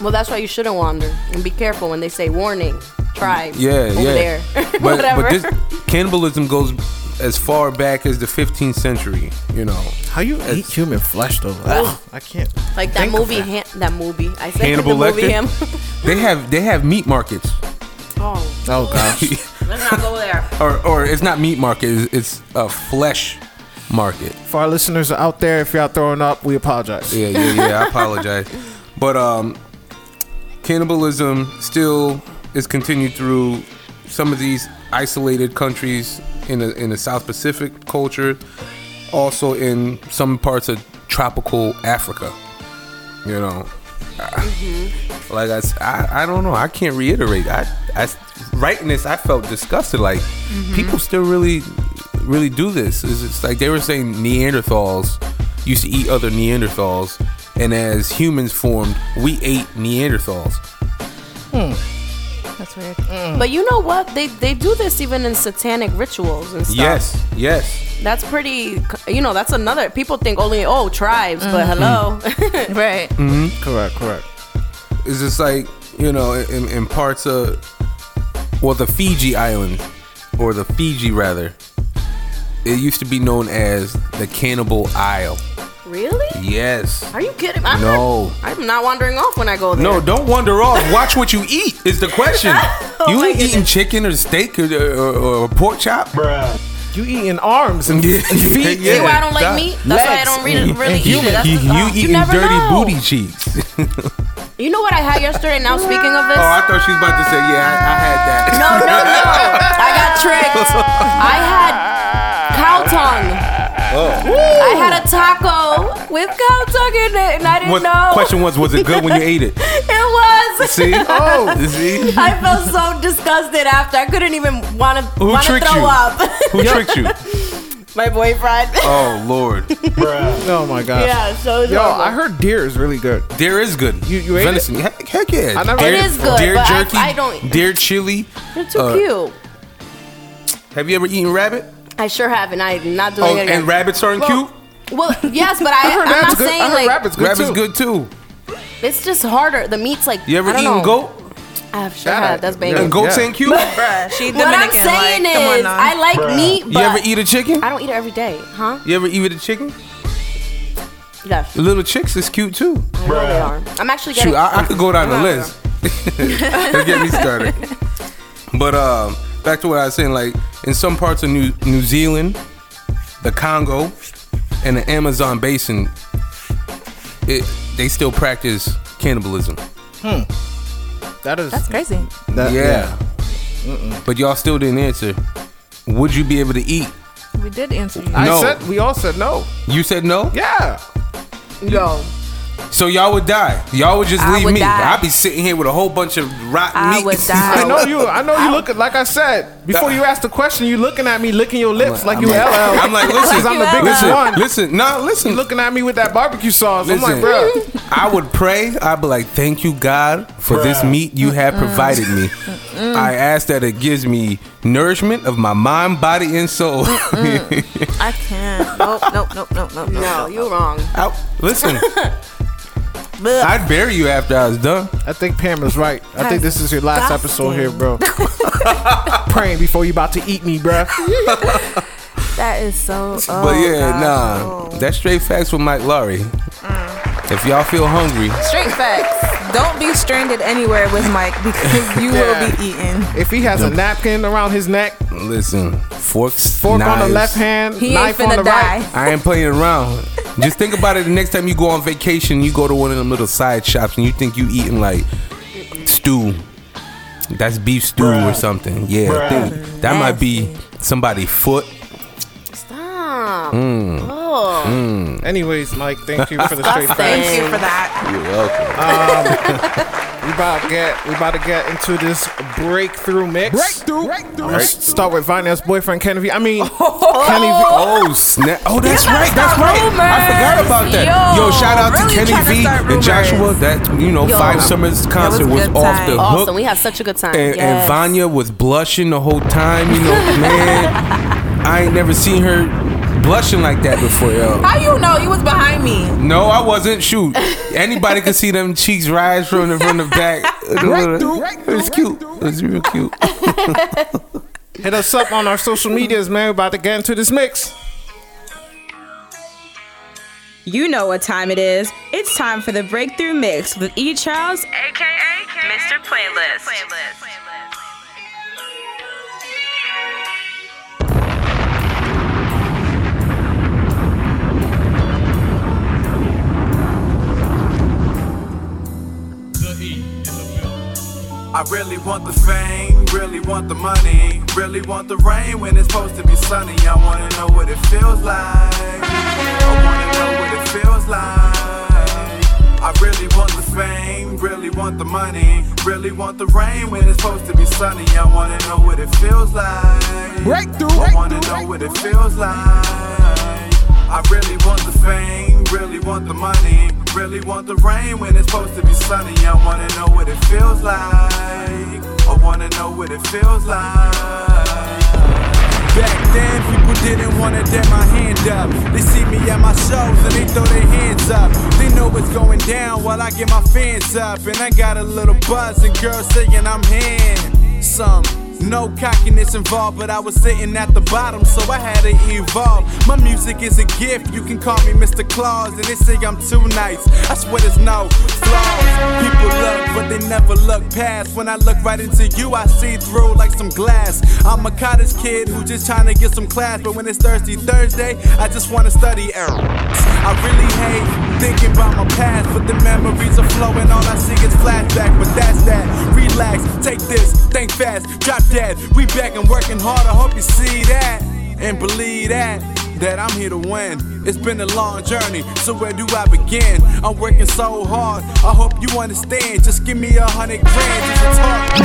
[0.00, 2.78] Well, that's why you shouldn't wander and be careful when they say warning.
[3.14, 3.58] Tribes.
[3.60, 4.14] Yeah, over yeah.
[4.14, 4.40] there.
[4.72, 5.22] But Whatever.
[5.22, 5.44] but this
[5.86, 6.72] cannibalism goes
[7.20, 9.30] as far back as the 15th century.
[9.54, 11.56] You know, How you eat human flesh though?
[11.64, 12.48] Ugh, I can't.
[12.76, 13.40] like that movie.
[13.40, 13.66] that.
[13.66, 14.28] Han- that movie.
[14.38, 15.22] I said Hannibal the movie.
[15.22, 15.30] Lecter?
[15.30, 16.04] Him.
[16.04, 17.50] they have they have meat markets,
[18.18, 19.22] oh, Oh gosh.
[19.68, 20.48] let's not go there.
[20.60, 21.88] or or it's not meat market.
[21.90, 23.36] It's, it's a flesh
[23.90, 24.32] market.
[24.32, 27.14] For our listeners out there, if y'all throwing up, we apologize.
[27.16, 27.80] Yeah, yeah, yeah.
[27.84, 28.46] I apologize,
[28.98, 29.56] but um,
[30.62, 32.22] cannibalism still
[32.54, 33.62] is continued through
[34.06, 38.38] some of these isolated countries in the in the South Pacific culture,
[39.12, 42.32] also in some parts of tropical Africa.
[43.26, 43.66] You know,
[44.16, 45.34] mm-hmm.
[45.34, 46.54] like I I don't know.
[46.54, 47.46] I can't reiterate.
[47.46, 48.08] I, I
[48.54, 50.00] writing this, I felt disgusted.
[50.00, 50.74] Like mm-hmm.
[50.74, 51.62] people still really,
[52.22, 53.04] really do this.
[53.04, 55.22] It's, it's like they were saying Neanderthals
[55.66, 57.20] used to eat other Neanderthals,
[57.56, 60.54] and as humans formed, we ate Neanderthals.
[61.52, 61.97] Hmm.
[62.58, 62.96] That's weird.
[63.38, 64.08] But you know what?
[64.14, 66.76] They they do this even in satanic rituals and stuff.
[66.76, 68.00] Yes, yes.
[68.02, 68.82] That's pretty.
[69.06, 69.90] You know, that's another.
[69.90, 71.80] People think only oh tribes, but mm-hmm.
[71.80, 72.18] hello.
[72.74, 73.08] Right.
[73.10, 73.62] Mm-hmm.
[73.62, 73.94] Correct.
[73.94, 74.24] Correct.
[75.06, 75.66] It's just like
[75.98, 77.64] you know, in, in parts of
[78.60, 79.80] well, the Fiji island
[80.38, 81.54] or the Fiji rather.
[82.64, 85.38] It used to be known as the Cannibal Isle.
[85.88, 86.26] Really?
[86.40, 87.02] Yes.
[87.14, 87.64] Are you kidding?
[87.64, 88.24] I'm No.
[88.26, 89.82] Not, I'm not wandering off when I go there.
[89.84, 90.80] No, don't wander off.
[90.92, 91.80] Watch what you eat.
[91.86, 92.54] Is the question.
[93.00, 96.08] Oh you my ain't eating chicken or steak or, or, or pork chop.
[96.08, 96.50] Bruh.
[96.96, 98.16] You eating arms and, Yeah.
[98.28, 98.80] and feet.
[98.80, 98.94] Yeah.
[98.94, 99.78] See why I don't like that- meat?
[99.86, 101.30] That's why I don't really, really eat it.
[101.30, 102.84] That's You, the- you oh, eating never dirty know.
[102.84, 103.46] booty cheeks.
[104.58, 105.60] You know what I had yesterday?
[105.62, 107.94] Now speaking of this, oh, I thought she was about to say, yeah, I, I
[108.02, 108.42] had that.
[108.58, 109.22] no, no, no,
[109.86, 110.66] I got tricked.
[110.74, 111.72] I had
[112.58, 113.30] cow tongue.
[113.90, 118.10] I had a taco with cow tongue in it, and I didn't What, know.
[118.12, 119.54] question was, was it good when you ate it?
[119.56, 120.70] It was.
[120.70, 120.92] See?
[120.94, 122.12] Oh, see?
[122.16, 123.96] I felt so disgusted after.
[123.96, 125.86] I couldn't even want to Who want to tricked throw you?
[125.86, 126.20] up.
[126.52, 127.04] Who tricked you?
[127.96, 128.70] My boyfriend.
[128.76, 129.64] Oh Lord,
[129.98, 131.06] Oh my gosh.
[131.06, 132.02] yeah, so it's Yo, horrible.
[132.02, 133.26] I heard deer is really good.
[133.38, 134.06] deer is good.
[134.06, 134.76] You- you ate venison?
[134.76, 135.54] Heck, heck yeah.
[135.56, 136.96] I never- deer, It is good, Deer but I- jerky.
[136.96, 138.26] I don't- Deer chili.
[138.54, 139.32] They're too uh, cute.
[140.74, 141.64] Have you ever eaten rabbit?
[141.98, 142.60] I sure haven't.
[142.60, 143.58] I'm not doing Oh, it again.
[143.60, 144.98] and rabbits aren't Well, cute.
[144.98, 146.46] Well, yes, but I, I heard I'm not good.
[146.48, 147.54] saying I heard like rabbit's good Rabbit's too.
[147.54, 148.08] good too.
[148.82, 149.66] it's just harder.
[149.68, 150.84] The meat's like You ever I don't eaten know.
[150.84, 151.10] goat?
[151.72, 152.40] I've sure Yeah, had.
[152.40, 152.60] That's yeah.
[152.60, 152.78] banging.
[152.78, 153.24] And goats Yeah.
[153.24, 153.52] ain't cute.
[153.54, 154.82] Bruh, she What I'm Dominican.
[154.84, 155.66] saying like, come on is.
[155.66, 157.62] I like meat, but You ever eat a chicken?
[157.64, 158.78] I don't eat it every day, huh?
[158.86, 159.72] You ever eat a chicken?
[161.26, 162.82] Yes, The little chicks is cute too.
[162.94, 163.62] I know they are.
[163.80, 164.32] I'm actually getting.
[164.32, 165.56] Shoot, I, I could go down the list.
[166.16, 167.54] Don't get me started.
[168.54, 171.80] But um, back to what I was saying, like in some parts of New New
[171.82, 172.38] Zealand,
[173.22, 173.90] the Congo,
[174.64, 175.88] and the Amazon basin,
[177.26, 177.44] it
[177.76, 179.56] they still practice cannibalism.
[180.02, 180.22] Hmm.
[181.24, 181.50] That is.
[181.50, 181.98] That's crazy.
[182.28, 182.96] That, yeah.
[184.06, 185.14] But y'all still didn't answer.
[185.86, 186.88] Would you be able to eat?
[187.42, 188.12] We did answer you.
[188.14, 188.40] I No.
[188.40, 189.44] said we all said no.
[189.66, 190.30] You said no.
[190.34, 190.80] Yeah.
[191.62, 192.00] Yo,
[192.70, 193.62] So y'all would die.
[193.72, 194.60] Y'all would just I leave would me.
[194.60, 194.94] die.
[194.94, 197.04] I'd be sitting here with a whole bunch of rotten I meat.
[197.06, 197.62] would die.
[197.62, 198.06] I know you.
[198.06, 200.66] I know you looking like I said before you asked the question.
[200.66, 202.80] You looking at me, licking your lips like, I'm you like- LL.
[202.82, 204.34] I'm like, listen, I'm the biggest listen, one.
[204.38, 205.30] listen, no, listen.
[205.32, 206.88] You looking at me with that barbecue sauce.
[206.90, 207.50] I'm like, bro.
[207.90, 208.76] I would pray.
[208.82, 212.28] I'd be like, "Thank you, God, for this meat you have provided me."
[212.76, 216.84] I ask that it gives me nourishment of my mind, body, and soul.
[216.86, 218.78] I can't.
[218.78, 219.88] Nope, nope, nope, nope, nope.
[219.90, 220.78] No, you're wrong.
[220.94, 221.14] Out.
[221.40, 222.47] Listen, Blech.
[223.24, 224.88] I'd bury you after I was done.
[225.06, 226.02] I think Pam is right.
[226.16, 227.98] I think this is your last episode here, bro.
[229.30, 230.84] Praying before you about to eat me, bro.
[232.36, 233.18] That is so.
[233.28, 236.24] Oh, But yeah, gosh, nah, that's straight facts with Mike Laawery.
[237.30, 239.52] If y'all feel hungry, Straight facts.
[239.52, 242.40] Don't be stranded anywhere with Mike because you Yeah.
[242.50, 243.02] will be eaten.
[243.18, 247.74] If he has a napkin around his neck, listen, forks, fork on the left hand,
[247.74, 248.78] He ain't knife on the die.
[248.78, 248.96] right.
[248.96, 250.06] I ain't playing around.
[250.40, 251.04] Just think about it.
[251.04, 253.64] The next time you go on vacation, you go to one of them little side
[253.66, 255.04] shops and you think you eating like
[255.84, 256.34] stew.
[257.30, 258.86] That's beef stew or something.
[258.88, 261.66] Yeah, think that might be somebody's foot.
[263.28, 263.52] Stop.
[263.52, 264.06] Mm.
[264.08, 265.20] Oh.
[265.22, 266.96] Anyways, Mike, thank you for the straight Disgusting.
[266.96, 266.96] facts.
[266.96, 268.08] Thank you for that.
[268.10, 269.94] You're welcome.
[270.28, 273.82] We about to get we about to get into this breakthrough mix.
[273.82, 274.10] Breakthrough.
[274.10, 276.30] I'm gonna start with Vania's boyfriend Kenny V.
[276.30, 277.64] I mean Kenny V.
[277.64, 278.60] Oh snap!
[278.66, 279.32] Oh, that's You right.
[279.34, 279.80] That's start right.
[279.98, 281.34] I forgot about that.
[281.34, 283.06] Yo, Yo, shout out really to Kenny trying to V and rumors.
[283.06, 283.54] Joshua.
[283.54, 286.10] That you know, Yo, Five Summers concert was was, off time.
[286.10, 286.46] the Awesome.
[286.48, 286.54] hook.
[286.56, 287.34] We had such a good time.
[287.34, 287.60] and, yes.
[287.60, 289.90] and Vania was blushing the whole time.
[289.94, 290.10] You know,
[290.42, 292.66] man, I ain't never seen her
[293.28, 294.62] blushing like that before, yo.
[294.62, 296.10] How you know you was behind me?
[296.16, 297.02] No, I wasn't.
[297.02, 297.36] Shoot,
[297.74, 300.42] anybody could see them cheeks rise from the from the back.
[300.62, 302.22] It was cute.
[302.22, 303.14] It was real cute.
[304.74, 306.46] Hit us up on our social medias, man.
[306.46, 307.74] We're about to get into this mix.
[310.64, 311.90] You know what time it is.
[312.12, 314.14] It's time for the Breakthrough Mix with E.
[314.14, 315.38] Charlez, aka
[315.68, 315.98] Mr.
[316.04, 317.47] Playlist.
[331.58, 335.88] I really want the fame, really want the money, really want the rain when it's
[335.88, 336.76] supposed to be sunny.
[336.86, 338.38] I wanna know what it feels like.
[338.38, 341.20] I wanna know what it feels like.
[342.80, 347.20] I really want the fame, really want the money, really want the rain when it's
[347.20, 348.06] supposed to be sunny.
[348.16, 350.44] I wanna know what it feels like.
[350.44, 350.90] Breakthrough.
[350.90, 353.37] I wanna know what it feels like.
[354.10, 358.46] I really want the fame, really want the money, really want the rain when it's
[358.46, 359.36] supposed to be sunny.
[359.44, 360.96] I wanna know what it feels like.
[360.96, 364.14] I wanna know what it feels like.
[365.92, 368.70] Back then, people didn't wanna dare my hand up.
[368.94, 371.52] They see me at my shows and they throw their hands up.
[371.76, 374.38] They know what's going down while I get my fans up.
[374.46, 378.47] And I got a little buzz and girls saying I'm handsome.
[378.60, 382.84] No cockiness involved, but I was sitting at the bottom, so I had to evolve.
[383.06, 385.28] My music is a gift, you can call me Mr.
[385.28, 387.06] Claus, and they say I'm too nice.
[387.30, 389.22] I swear there's no flaws.
[389.22, 391.36] People look, but they never look past.
[391.36, 394.22] When I look right into you, I see through like some glass.
[394.44, 397.56] I'm a cottage kid who just trying to get some class, but when it's Thirsty
[397.56, 399.48] Thursday, I just wanna study error.
[399.50, 403.90] I really hate thinking about my past, but the memories are flowing.
[403.90, 405.86] All I see is flashback, but that's that.
[406.14, 408.76] Relax, take this, think fast, drop that.
[408.94, 410.06] We back and working hard.
[410.06, 411.22] I hope you see that
[411.58, 412.60] and believe that.
[412.98, 414.00] That I'm here to win.
[414.26, 416.82] It's been a long journey, so where do I begin?
[417.04, 418.24] I'm working so hard.
[418.24, 419.62] I hope you understand.
[419.62, 421.78] Just give me a hundred grand just to talk.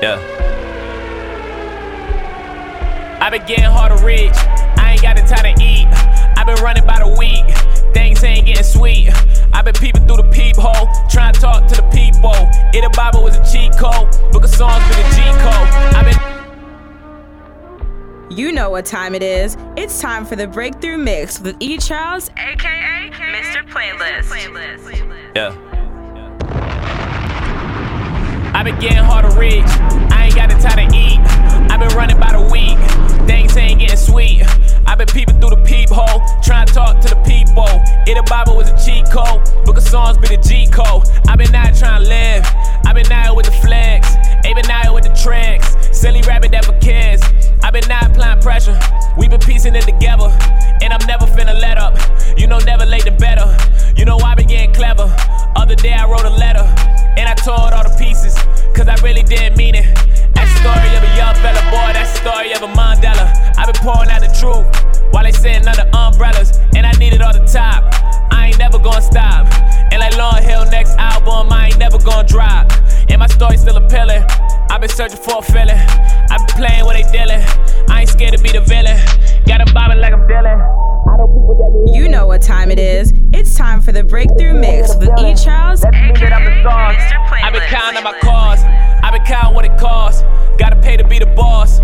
[0.00, 0.18] Yeah.
[3.20, 4.61] I getting hard to reach.
[5.02, 5.88] Got the time to eat.
[6.38, 7.44] i been running by the week.
[7.92, 9.10] Things ain't getting sweet.
[9.52, 12.32] I've been peeping through the peephole, trying to talk to the people.
[12.72, 15.68] If the Bible was a cheat code, book of songs been a G code.
[15.96, 16.22] i been.
[18.36, 19.56] You know what time it is.
[19.76, 21.78] It's time for the Breakthrough Mix with E.
[21.78, 23.68] Charlez, aka Mr.
[23.68, 24.30] Playlist.
[25.34, 25.54] Yeah.
[28.54, 29.64] I've been getting hard to reach.
[30.12, 31.18] I ain't got the time to eat.
[31.72, 32.78] I've been running by the week.
[33.26, 34.44] Things ain't getting sweet.
[34.86, 37.68] I been peeping through the peephole, trying to talk to the people.
[38.06, 41.08] If the Bible was a cheat code, book of songs be the G code.
[41.28, 42.44] i been out trying to live.
[42.86, 44.08] i been out with the flags.
[44.44, 45.76] Ain't been out with the tracks.
[45.96, 47.20] Silly rabbit never cares.
[47.62, 48.78] i been out applying pressure.
[49.16, 50.28] we been piecing it together.
[50.82, 51.96] And I'm never finna let up.
[52.36, 53.46] You know, never late and better.
[53.96, 55.06] You know, I been getting clever.
[55.56, 56.66] Other day I wrote a letter.
[57.16, 58.34] And I tore it all to pieces.
[58.74, 60.11] Cause I really didn't mean it.
[60.34, 61.92] That's the story of a young fella, boy.
[61.92, 63.26] That's the story of a Mandela.
[63.58, 64.66] i been pouring out the truth.
[65.12, 66.58] While they sitting under umbrellas.
[66.74, 67.84] And I need it all the top.
[68.32, 69.46] I ain't never gonna stop.
[69.92, 72.72] And like Lauryn Hill next album, I ain't never gonna drop.
[73.08, 74.24] And my story still appealing.
[74.70, 75.80] I've been searching for a feeling.
[76.30, 77.44] I've been playing what they dealing.
[77.88, 78.96] I ain't scared to be the villain.
[79.46, 80.91] Got them bobbing like I'm dealing.
[81.86, 83.12] You know what time it is.
[83.32, 85.34] It's time for the breakthrough mix with E.
[85.34, 85.80] Charlez.
[85.80, 87.32] That mean that I'm the sauce.
[87.32, 88.60] I've been counting my cars.
[89.02, 90.22] I've been counting what it costs.
[90.58, 91.80] Gotta pay to be the boss.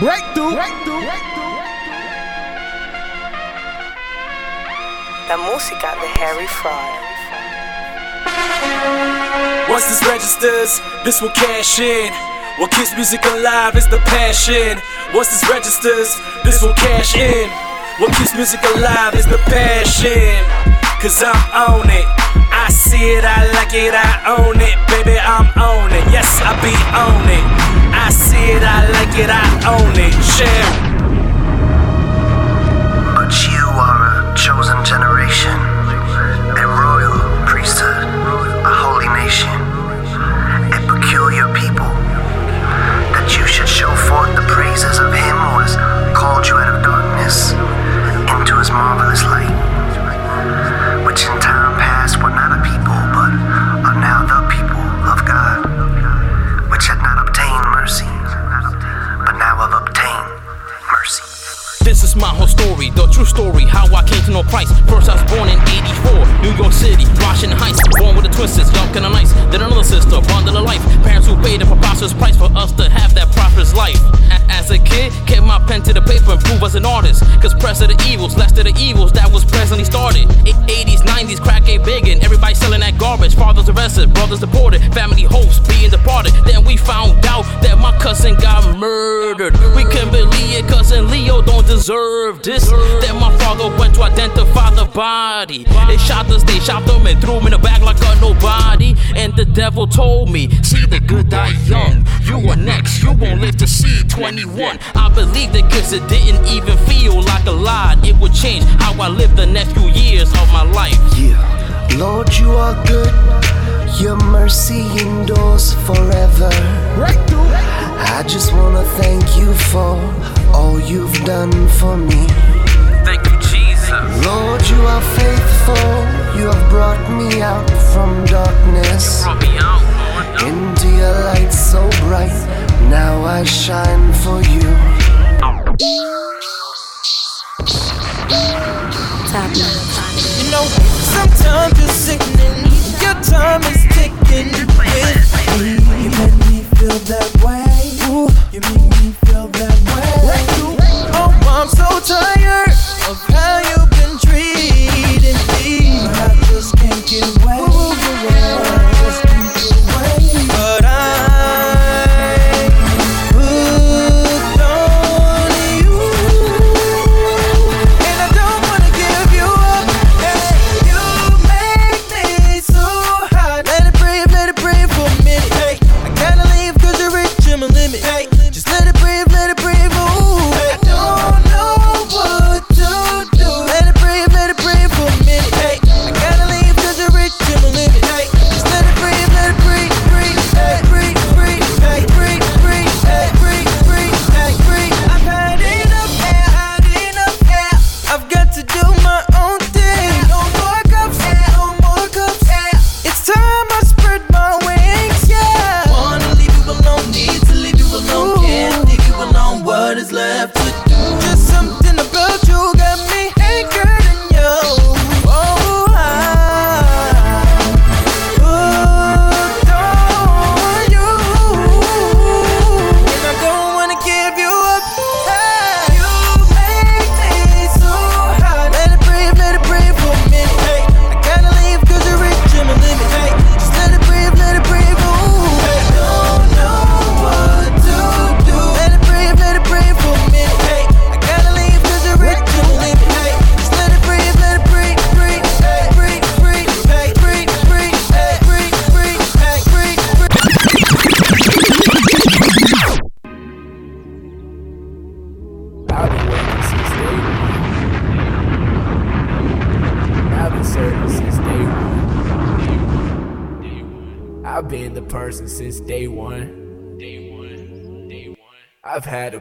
[0.00, 1.39] Breakthrough, breakthrough.
[5.30, 6.74] La música de Harry Fraud.
[9.70, 12.12] Once this registers, this will cash in.
[12.58, 14.82] What keeps music alive is the passion.
[15.14, 17.48] Once this registers, this will cash in.
[18.00, 20.34] What keeps music alive is the passion.
[21.00, 22.06] Cause I'm on it.
[22.50, 24.74] I see it, I like it, I own it.
[24.90, 26.10] Baby, I'm on it.
[26.10, 27.44] Yes, I be on it.
[27.94, 29.46] I see it, I like it, I
[29.78, 30.10] own it.
[30.34, 30.90] Share.
[33.14, 35.09] But you are a chosen generation,
[62.80, 64.72] story, the true story, how I came to know Christ.
[64.88, 67.80] First, I was born in 84, New York City, Washington Heights.
[67.98, 69.32] Born with a twin young and nice.
[69.52, 70.80] Then another sister, bundle of life.
[71.04, 74.00] Parents who paid a preposterous price for us to have that prosperous life.
[74.48, 77.22] As a kid, kept my pen to the paper and prove as an artist.
[77.42, 80.24] Cause press of the evils, less of the evils that was presently started.
[80.48, 83.34] A- 80s, 90s, crack ain't big and everybody selling that garbage.
[83.34, 86.32] Fathers arrested, brothers deported, family hopes being departed.
[86.44, 89.54] Then we found out that my cousin got murdered.
[89.76, 89.84] We
[91.90, 92.70] Deserve this.
[92.70, 95.64] Then my father went to identify the body.
[95.88, 98.94] They shot us, they shot them and threw him in the back like a nobody.
[99.16, 102.06] And the devil told me, see the good die young.
[102.22, 104.78] You are next, you won't live to see 21.
[104.94, 107.96] I believed it cause it didn't even feel like a lie.
[108.04, 110.94] It would change how I live the next few years of my life.
[111.18, 111.34] Yeah.
[111.98, 113.12] Lord, you are good.
[114.00, 116.50] Your mercy endures forever.
[116.96, 117.50] Right through.
[118.14, 119.98] I just wanna thank you for
[120.54, 122.26] all you've done for me.
[123.04, 124.26] Thank you, Jesus.
[124.26, 125.90] Lord, you are faithful.
[126.38, 129.82] You have brought me out from darkness Brought me out,
[130.40, 130.52] Lord.
[130.52, 132.32] into your light so bright.
[132.88, 134.68] Now I shine for you.
[139.30, 140.64] Tap You know,
[141.14, 142.58] sometimes you're sickening.
[143.00, 144.78] Your time is ticking with
[145.58, 145.70] me.
[146.02, 147.79] You make me feel that way.
[148.10, 150.42] You make me feel that way.
[151.14, 152.74] Oh, I'm so tired
[153.08, 153.79] of how you've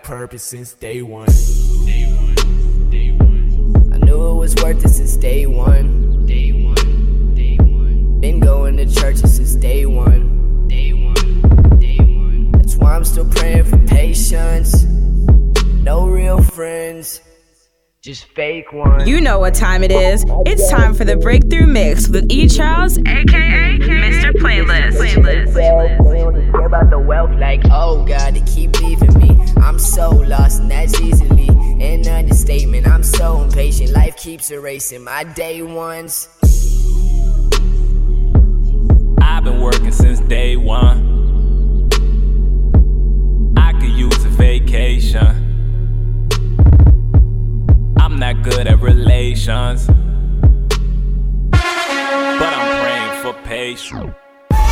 [0.10, 1.30] I've had a purpose since day one.
[3.94, 6.26] I knew it was worth it since day one.
[6.26, 7.36] Day one.
[7.36, 8.20] Day one.
[8.20, 10.68] Been going to churches since day one.
[10.68, 11.80] Day one.
[11.80, 12.52] Day one.
[12.54, 14.84] That's why I'm still praying for patience.
[15.84, 17.22] No real friends.
[18.02, 19.08] Just fake ones.
[19.08, 20.26] You know what time it is.
[20.46, 22.46] It's time for the Breakthrough Mix with E.
[22.46, 23.49] Charlez, aka
[34.40, 36.30] keeps erasing my day ones.
[39.22, 41.90] I've been working since day one.
[43.58, 45.28] I could use a vacation.
[48.00, 49.88] I'm not good at relations.
[51.52, 54.16] But I'm praying for patience.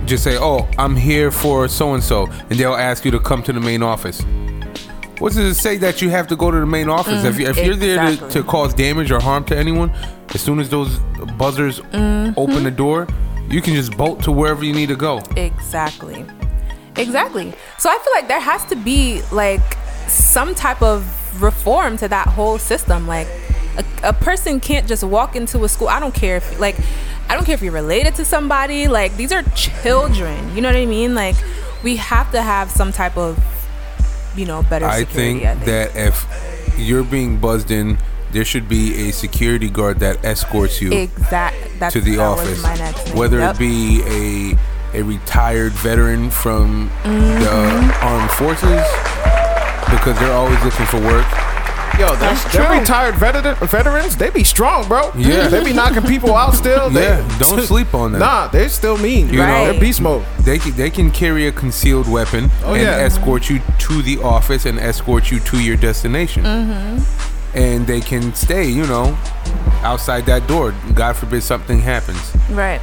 [0.06, 3.44] just say, "Oh, I'm here for so and so," and they'll ask you to come
[3.44, 4.22] to the main office.
[5.20, 7.22] What does it say that you have to go to the main office?
[7.22, 9.92] Mm, if, you, if you're there to, to cause damage or harm to anyone,
[10.34, 10.98] as soon as those
[11.38, 12.34] buzzers Mhm.
[12.38, 13.06] open the door,
[13.48, 15.22] you can just bolt to wherever you need to go.
[15.36, 16.26] Exactly.
[16.96, 17.54] Exactly.
[17.78, 19.78] So I feel like there has to be like
[20.12, 21.06] some type of
[21.42, 23.08] reform to that whole system.
[23.08, 23.28] Like
[23.78, 25.88] a, a person can't just walk into a school.
[25.88, 26.76] I don't care if like
[27.30, 28.88] I don't care if you're related to somebody.
[28.88, 30.56] Like these are children.
[30.56, 31.16] You know what I mean?
[31.16, 31.36] Like
[31.84, 33.40] we have to have some type of
[34.36, 35.40] you know better I security.
[35.46, 36.26] think, that if
[36.78, 37.98] you're being buzzed in,
[38.32, 42.62] there should be a security guard that escorts you exact to the office.
[42.64, 43.18] my next thing.
[43.18, 43.56] Whether Yep.
[43.56, 44.02] it be
[44.54, 47.44] a a retired veteran from Mm-hmm.
[47.44, 48.82] the armed forces
[49.92, 51.26] because they're always looking for work.
[52.00, 52.80] Yo, that's That's them true.
[52.80, 54.16] retired veteran, veterans.
[54.16, 55.12] They be strong, bro.
[55.16, 55.50] Yeah.
[55.50, 56.90] they be knocking people out still.
[56.90, 58.22] They, Yeah, don't sleep on them.
[58.22, 59.28] Nah, they still mean.
[59.28, 60.26] You know, they're beast mode.
[60.40, 62.96] They can, they can carry a concealed weapon Oh, and yeah.
[63.06, 66.44] escort you to the office and escort you to your destination.
[66.44, 67.58] Mm-hmm.
[67.58, 69.18] And they can stay, you know,
[69.84, 70.74] outside that door.
[70.96, 72.34] God forbid something happens.
[72.50, 72.80] Right.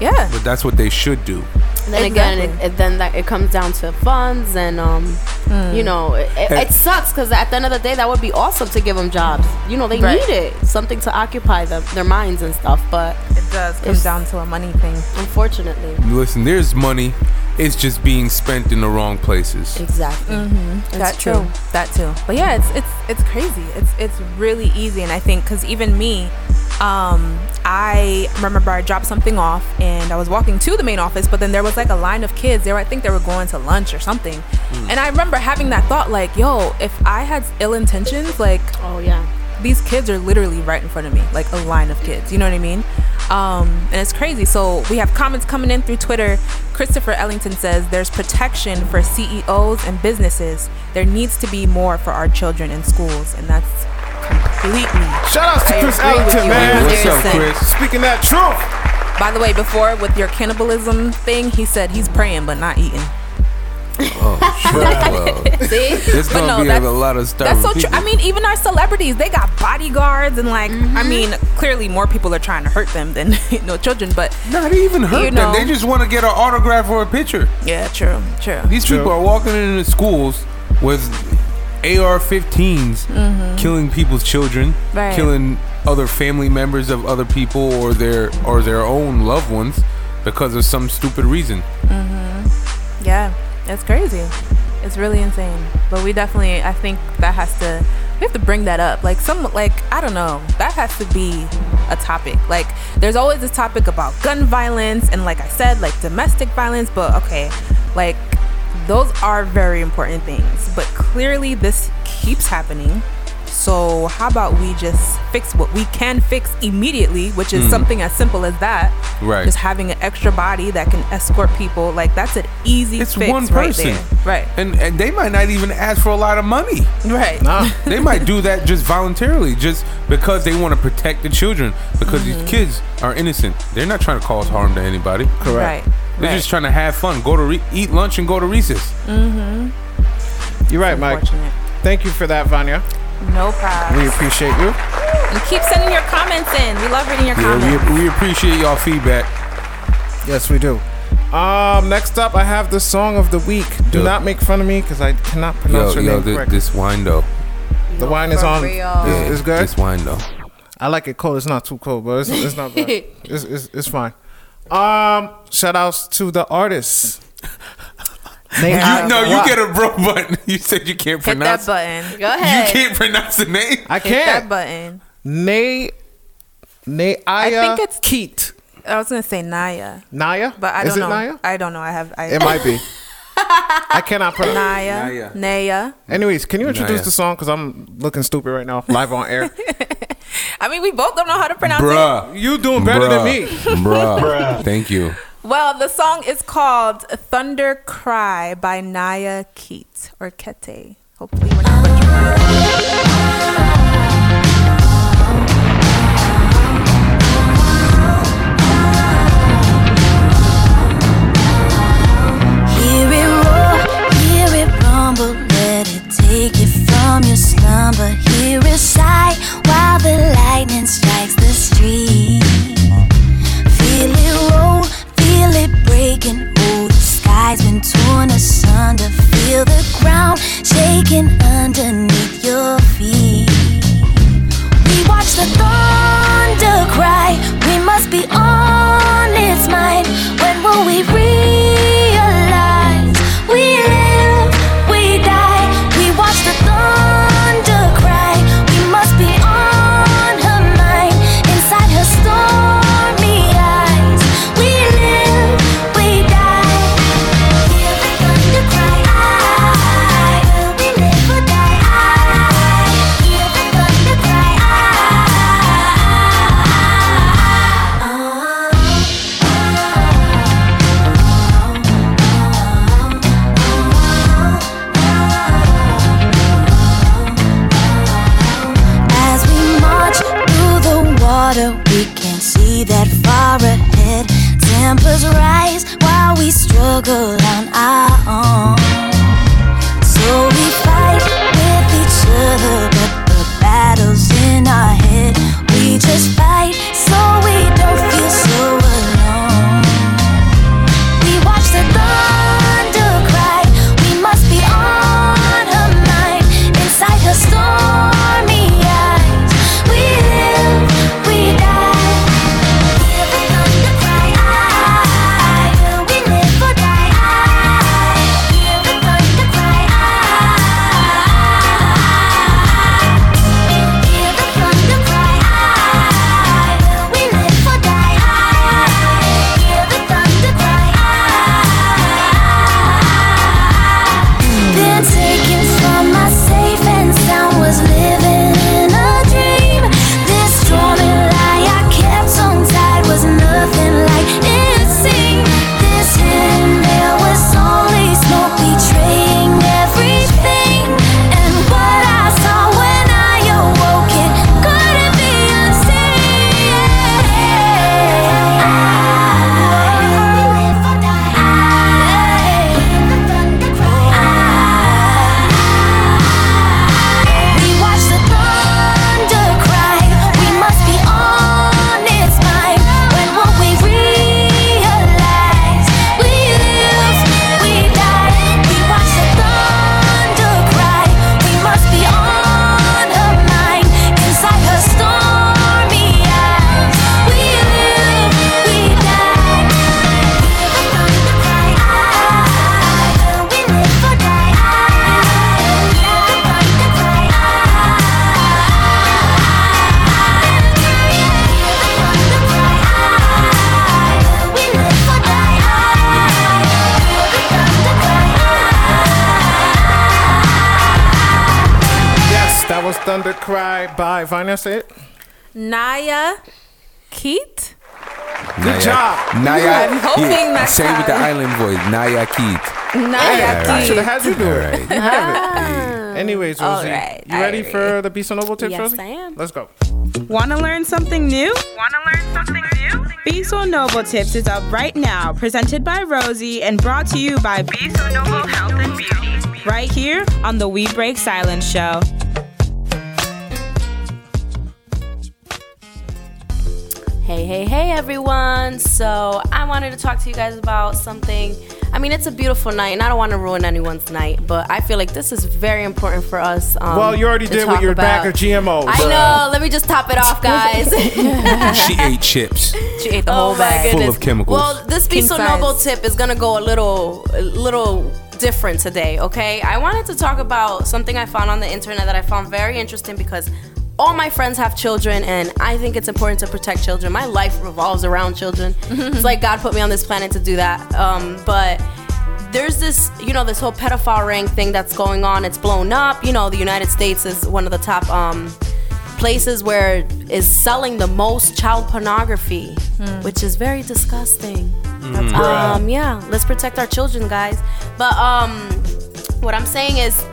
[0.00, 0.28] Yeah.
[0.32, 1.42] But that's what they should do.
[1.84, 5.04] And then again, it, it, then that it comes down to funds, and um,
[5.44, 5.74] Hmm.
[5.74, 8.22] you know, it, it, it sucks because at the end of the day, that would
[8.22, 9.46] be awesome to give them jobs.
[9.68, 10.18] You know, they Right.
[10.26, 12.80] need it, something to occupy them, their minds and stuff.
[12.90, 14.94] But it does come down to a money thing.
[15.18, 17.12] Unfortunately, Listen, there's money.
[17.58, 19.78] It's just being spent in the wrong places.
[19.78, 20.34] exactly.
[20.34, 20.98] Mm-hmm.
[20.98, 21.34] That true.
[21.34, 21.46] too.
[21.72, 22.12] That too.
[22.26, 23.62] But yeah, it's it's it's crazy.
[23.76, 26.30] It's it's really easy, and I think because even me,
[26.80, 31.28] um, I remember I dropped something off, and I was walking to the main office,
[31.28, 32.64] but then there was like a line of kids.
[32.64, 32.76] there.
[32.76, 34.42] I think, they were going to lunch or something,
[34.88, 38.98] and I remember having that thought, like, yo, if I had ill intentions, like, oh
[38.98, 39.24] yeah,
[39.62, 42.32] these kids are literally right in front of me, like a line of kids.
[42.32, 42.84] You know what I mean?
[43.30, 44.44] Um, and it's crazy.
[44.44, 46.38] So we have comments coming in through Twitter.
[46.72, 50.68] Christopher Ellington says there's protection for CEOs and businesses.
[50.92, 53.86] There needs to be more for our children in schools, and that's
[54.24, 55.06] completely.
[55.30, 57.52] Shout outs to I Chris agree with Ellington, you man.
[57.54, 57.64] 100%.
[57.76, 58.58] Speaking that truth.
[59.20, 63.02] By the way, before with your cannibalism thing, he said he's praying but not eating.
[63.96, 64.80] Oh, sure.
[64.80, 65.94] well, See?
[66.10, 67.96] there's But gonna no, be a that's- lot of starving That's so true.
[67.96, 70.96] I mean, even our celebrities, they got bodyguards and like, Mm-hmm.
[70.96, 74.10] I mean, clearly more people are trying to hurt them than you know children.
[74.16, 75.34] But not even hurt you them.
[75.34, 77.48] know, They just want to get an autograph or a picture.
[77.64, 78.60] Yeah, true, true.
[78.66, 80.44] These people are walking into schools
[80.82, 81.00] with
[81.84, 83.58] AR-15s, Mhm.
[83.58, 85.14] killing people's children, Right.
[85.14, 89.80] killing other family members of other people or their or their own loved ones
[90.24, 91.62] because of some stupid reason.
[91.88, 92.46] hmm
[93.04, 93.30] Yeah,
[93.68, 94.22] it's crazy.
[94.82, 95.58] It's really insane.
[95.90, 97.84] But we definitely, I think that has to,
[98.18, 99.02] we have to bring that up.
[99.04, 101.46] Like some, like I don't know, that has to be
[101.90, 102.38] a topic.
[102.48, 102.66] Like
[102.98, 106.88] there's always this topic about gun violence and, like I said, like domestic violence.
[106.94, 107.50] But okay,
[107.94, 108.16] like
[108.86, 110.70] those are very important things.
[110.74, 113.02] But clearly, this keeps happening.
[113.46, 117.70] So how about we just fix what we can fix immediately, which is Mm.
[117.70, 118.90] something as simple as that.
[119.22, 119.44] Right.
[119.44, 123.30] Just having an extra body that can escort people, like that's an easy It's fix
[123.30, 124.04] one right person, there.
[124.24, 124.48] Right.
[124.56, 126.80] And and they might not even ask for a lot of money.
[127.04, 127.40] Right.
[127.42, 127.68] Nah.
[127.86, 131.72] they might do that just voluntarily, just because they want to protect the children.
[132.00, 132.24] Because Mhm.
[132.24, 133.54] these kids are innocent.
[133.72, 135.28] They're not trying to cause harm to anybody.
[135.40, 135.86] Correct.
[135.86, 136.36] Right, They're right.
[136.36, 138.92] just trying to have fun, go to re- eat lunch and go to recess.
[139.06, 140.72] Mm-hmm.
[140.72, 141.22] You're right, Mike.
[141.82, 142.82] Thank you for that, Vania.
[143.32, 144.00] No problem.
[144.02, 144.68] We appreciate you.
[144.70, 146.76] And keep sending your comments in.
[146.80, 147.90] We love reading your Yeah, comments.
[147.90, 149.24] we, we appreciate y'all feedback.
[150.26, 150.78] Yes, we do.
[151.34, 153.66] Um, next up, I have the song of the week.
[153.90, 154.04] Do Yo.
[154.04, 156.56] not make fun of me because I cannot Yo, pronounce your yo, name thi- correctly.
[156.56, 157.24] this wine though.
[157.98, 158.62] the wine is on.
[158.62, 158.88] real.
[159.06, 159.60] Is, is good.
[159.62, 160.18] This wine though.
[160.80, 161.36] I like it cold.
[161.36, 162.88] It's not too cold, but it's, it's not bad.
[163.24, 164.12] it's, it's, it's fine.
[164.70, 167.20] Um, shout outs to the artists.
[168.62, 170.36] Nate, You, no, you get a bro button.
[170.46, 172.20] You said you can't Hit that button.
[172.20, 172.68] Go ahead.
[172.68, 173.78] You can't pronounce the name.
[173.88, 174.26] I Hit can't.
[174.26, 175.00] that button.
[175.24, 175.90] Nay,
[176.86, 178.52] Nay, I think it's Keat.
[178.86, 181.08] I was gonna say Naya, Naya, but I Is don't it know.
[181.08, 181.38] Naya?
[181.42, 181.80] I don't know.
[181.80, 182.12] I have.
[182.18, 182.78] I, It might be.
[183.36, 184.54] I cannot pronounce.
[184.54, 185.30] Naya.
[185.34, 185.92] Naya.
[186.08, 187.04] Anyways, can you introduce Naya.
[187.04, 187.34] the song?
[187.34, 189.50] Because I'm looking stupid right now, live on air.
[190.60, 191.86] I mean, we both don't know how to pronounce it.
[191.86, 192.38] Bruh.
[192.38, 193.46] You doing better than me.
[193.46, 194.20] Bruh.
[194.20, 194.62] Bruh.
[194.64, 195.14] Thank you.
[195.42, 200.96] Well, the song is called "Thunder Cry" by Naya Keat or Kete.
[201.18, 203.73] Hopefully, we're not butchering
[420.76, 421.90] hoping yeah, next Say with the island voice.
[421.90, 422.74] Naya Keith.
[422.94, 423.86] Naya I Keat.
[423.86, 424.70] should have had you do it.
[424.70, 424.80] right.
[424.80, 425.40] You have it.
[425.40, 426.14] Ah.
[426.14, 429.00] Anyways, Rosie, right, you ready all for the Be So Noble tips, Yes, Rosie?
[429.00, 429.34] I am.
[429.34, 429.68] Let's go.
[430.28, 431.52] Want to learn something new?
[431.76, 433.06] Want to learn something new?
[433.24, 437.38] Be So Noble Tips is up right now, presented by Rosie and brought to you
[437.40, 439.60] by Be So Noble Health and Beauty.
[439.68, 442.00] Right here on the We Break Silence show.
[447.34, 448.78] Hey, hey, hey, everyone.
[448.78, 451.56] So, I wanted to talk to you guys about something.
[451.92, 454.70] I mean, it's a beautiful night, and I don't want to ruin anyone's night, but
[454.70, 456.76] I feel like this is very important for us.
[456.80, 458.84] Um, well, you already did with talk your bag of GMOs.
[458.86, 459.50] I know.
[459.50, 460.90] Let me just top it off, guys.
[461.86, 462.70] she ate chips.
[463.02, 463.90] She ate the oh whole bag.
[463.90, 464.14] Full goodness.
[464.14, 464.56] of chemicals.
[464.56, 465.60] Well, this Be King So size.
[465.60, 469.18] Noble tip is gonna go a little, a little different today.
[469.18, 472.48] Okay, I wanted to talk about something I found on the internet that I found
[472.48, 473.50] very interesting because
[473.98, 477.12] all my friends have children, and I think it's important to protect children.
[477.12, 478.74] My life revolves around children.
[478.90, 480.92] it's like God put me on this planet to do that.
[480.94, 481.80] Um, but
[482.52, 485.44] there's this, you know, this whole pedophile ring thing that's going on.
[485.44, 486.24] It's blown up.
[486.24, 488.48] You know, the United States is one of the top um,
[489.18, 492.74] places where is selling the most child pornography,
[493.22, 494.72] which is very disgusting.
[495.74, 497.60] Um, yeah, let's protect our children, guys.
[497.96, 498.50] But um,
[499.40, 500.24] what I'm saying is,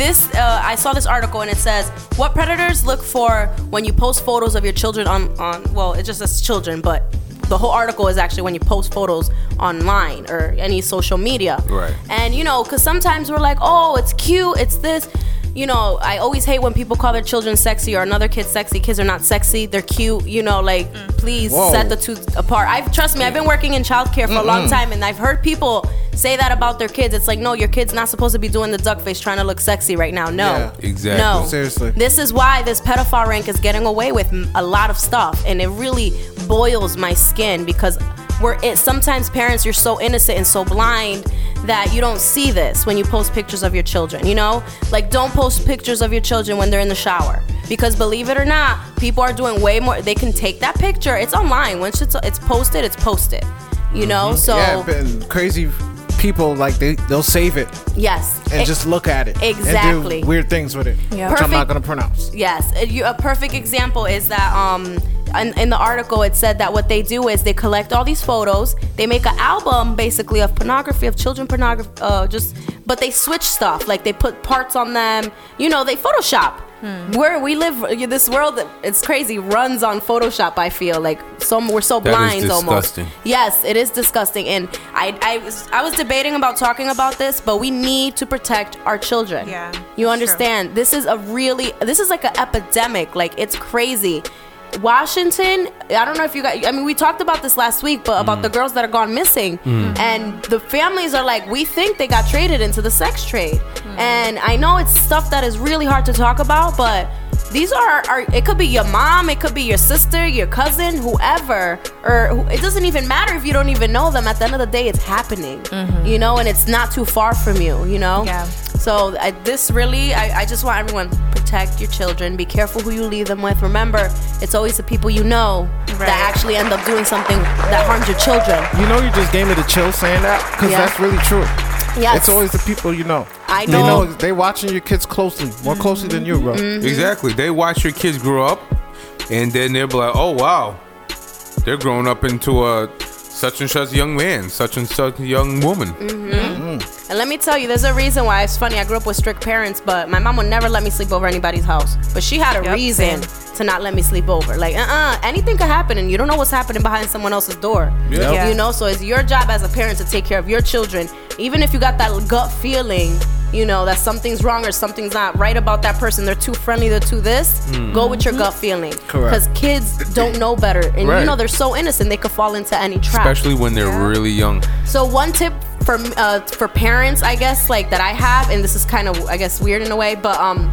[0.00, 3.92] this uh, I saw this article and it says what predators look for when you
[3.92, 5.72] post photos of your children on on.
[5.74, 7.12] Well, it just says children, but
[7.48, 11.62] the whole article is actually when you post photos online or any social media.
[11.68, 11.94] Right.
[12.08, 15.08] And you know, because sometimes we're like, oh, it's cute, it's this.
[15.54, 18.78] You know, I always hate when people call their children sexy or another kid sexy.
[18.78, 20.26] Kids are not sexy; they're cute.
[20.26, 21.08] You know, like mm.
[21.18, 21.72] please Whoa.
[21.72, 22.68] set the two apart.
[22.68, 25.42] I've trust me, I've been working in childcare for a long time, and I've heard
[25.42, 27.14] people say that about their kids.
[27.14, 29.44] It's like, no, your kid's not supposed to be doing the duck face, trying to
[29.44, 30.30] look sexy right now.
[30.30, 30.72] No, Yeah.
[30.80, 31.22] Exactly.
[31.22, 31.90] no, Seriously.
[31.92, 35.60] This is why this pedophile rank is getting away with a lot of stuff, and
[35.60, 36.12] it really
[36.46, 37.98] boils my skin because
[38.40, 38.78] we're it.
[38.78, 41.24] Sometimes parents, you're so innocent and so blind
[41.66, 44.26] that you don't see this when you post pictures of your children.
[44.26, 47.94] You know, like don't post pictures of your children when they're in the shower because
[47.96, 50.00] believe it or not, people are doing way more.
[50.02, 51.16] They can take that picture.
[51.16, 51.80] It's online.
[51.80, 53.44] Once it's it's posted, it's posted.
[53.94, 55.68] You know, so yeah, crazy
[56.18, 57.66] people like they they'll save it
[57.96, 60.16] yes, and It- just look at it Exactly.
[60.18, 61.30] and do weird things with it, Yeah.
[61.30, 62.30] which I'm not gonna pronounce.
[62.34, 64.98] Yes, a, a perfect example is that um
[65.38, 68.22] in, in the article it said that what they do is they collect all these
[68.22, 72.56] photos, they make an album basically of pornography of children pornography, uh, just
[72.86, 76.60] but they switch stuff like they put parts on them, you know, they Photoshop.
[77.14, 79.38] Where we live, this world, it's crazy.
[79.38, 80.56] Runs on Photoshop.
[80.56, 82.94] I feel like so we're so That is blind almost.
[82.94, 83.06] disgusting.
[83.22, 87.38] Yes, it is disgusting, and I, I was, I was debating about talking about this,
[87.38, 89.46] but we need to protect our children.
[89.46, 90.74] Yeah, you it's understand?
[90.74, 93.14] This is a really, this is like an epidemic.
[93.14, 94.22] Like it's crazy.
[94.78, 96.64] Washington, I don't know if you got.
[96.66, 99.14] I mean, we talked about this last week, but about the girls that are gone
[99.14, 99.98] missing, Mm.
[99.98, 103.60] and the families are like, we think they got traded into the sex trade,
[103.98, 107.08] and I know it's stuff that is really hard to talk about, but
[107.50, 110.96] these are, are it could be your mom, it could be your sister, your cousin,
[110.96, 114.26] whoever, or who, it doesn't even matter if you don't even know them.
[114.26, 116.06] At the end of the day, it's happening, mm-hmm.
[116.06, 118.24] you know, and it's not too far from you, you know.
[118.24, 118.44] Yeah.
[118.44, 122.36] So I, this really, I, I just want everyone protect your children.
[122.36, 123.60] Be careful who you leave them with.
[123.60, 124.08] Remember,
[124.40, 128.16] it's always the people you know that actually end up doing something that harms your
[128.18, 128.62] children.
[128.80, 130.86] You know, you just gave me the chill saying that because Yeah.
[130.86, 131.44] that's really true.
[131.98, 132.16] Yes.
[132.18, 133.26] It's always the people you know.
[133.48, 134.04] I They know.
[134.04, 136.54] know they watching your kids closely, more closely than you, bro.
[136.54, 136.86] Mm-hmm.
[136.86, 137.32] Exactly.
[137.32, 138.60] They watch your kids grow up,
[139.30, 140.78] and then they'll be like, "Oh wow,
[141.64, 142.88] they're growing up into a
[143.40, 145.88] such and such young man, such and such young woman."
[147.10, 148.76] And let me tell you, there's a reason why it's funny.
[148.78, 151.26] I grew up with strict parents, but my mom would never let me sleep over
[151.26, 151.96] anybody's house.
[152.14, 153.20] But she had a Yep, reason
[153.56, 154.52] to not let me sleep over.
[154.64, 157.56] Like, uh uh anything could happen, and you don't know what's happening behind someone else's
[157.56, 157.84] door.
[158.10, 158.20] Yep.
[158.34, 158.48] Yeah.
[158.48, 161.08] You know, so it's your job as a parent to take care of your children.
[161.38, 163.10] Even if you got that gut feeling,
[163.52, 166.88] you know, that something's wrong or something's not right about that person, they're too friendly,
[166.88, 167.92] they're too this, Mm.
[167.92, 168.92] go with your gut feeling.
[169.08, 169.30] Correct.
[169.34, 170.80] Because kids don't know better.
[170.96, 171.20] And Right.
[171.20, 173.26] you know, they're so innocent, they could fall into any trap.
[173.26, 174.62] Especially when they're really young.
[174.84, 175.52] So one tip
[175.84, 179.24] for uh, for parents, I guess, like that I have, and this is kind of
[179.26, 180.70] I guess weird in a way, but um,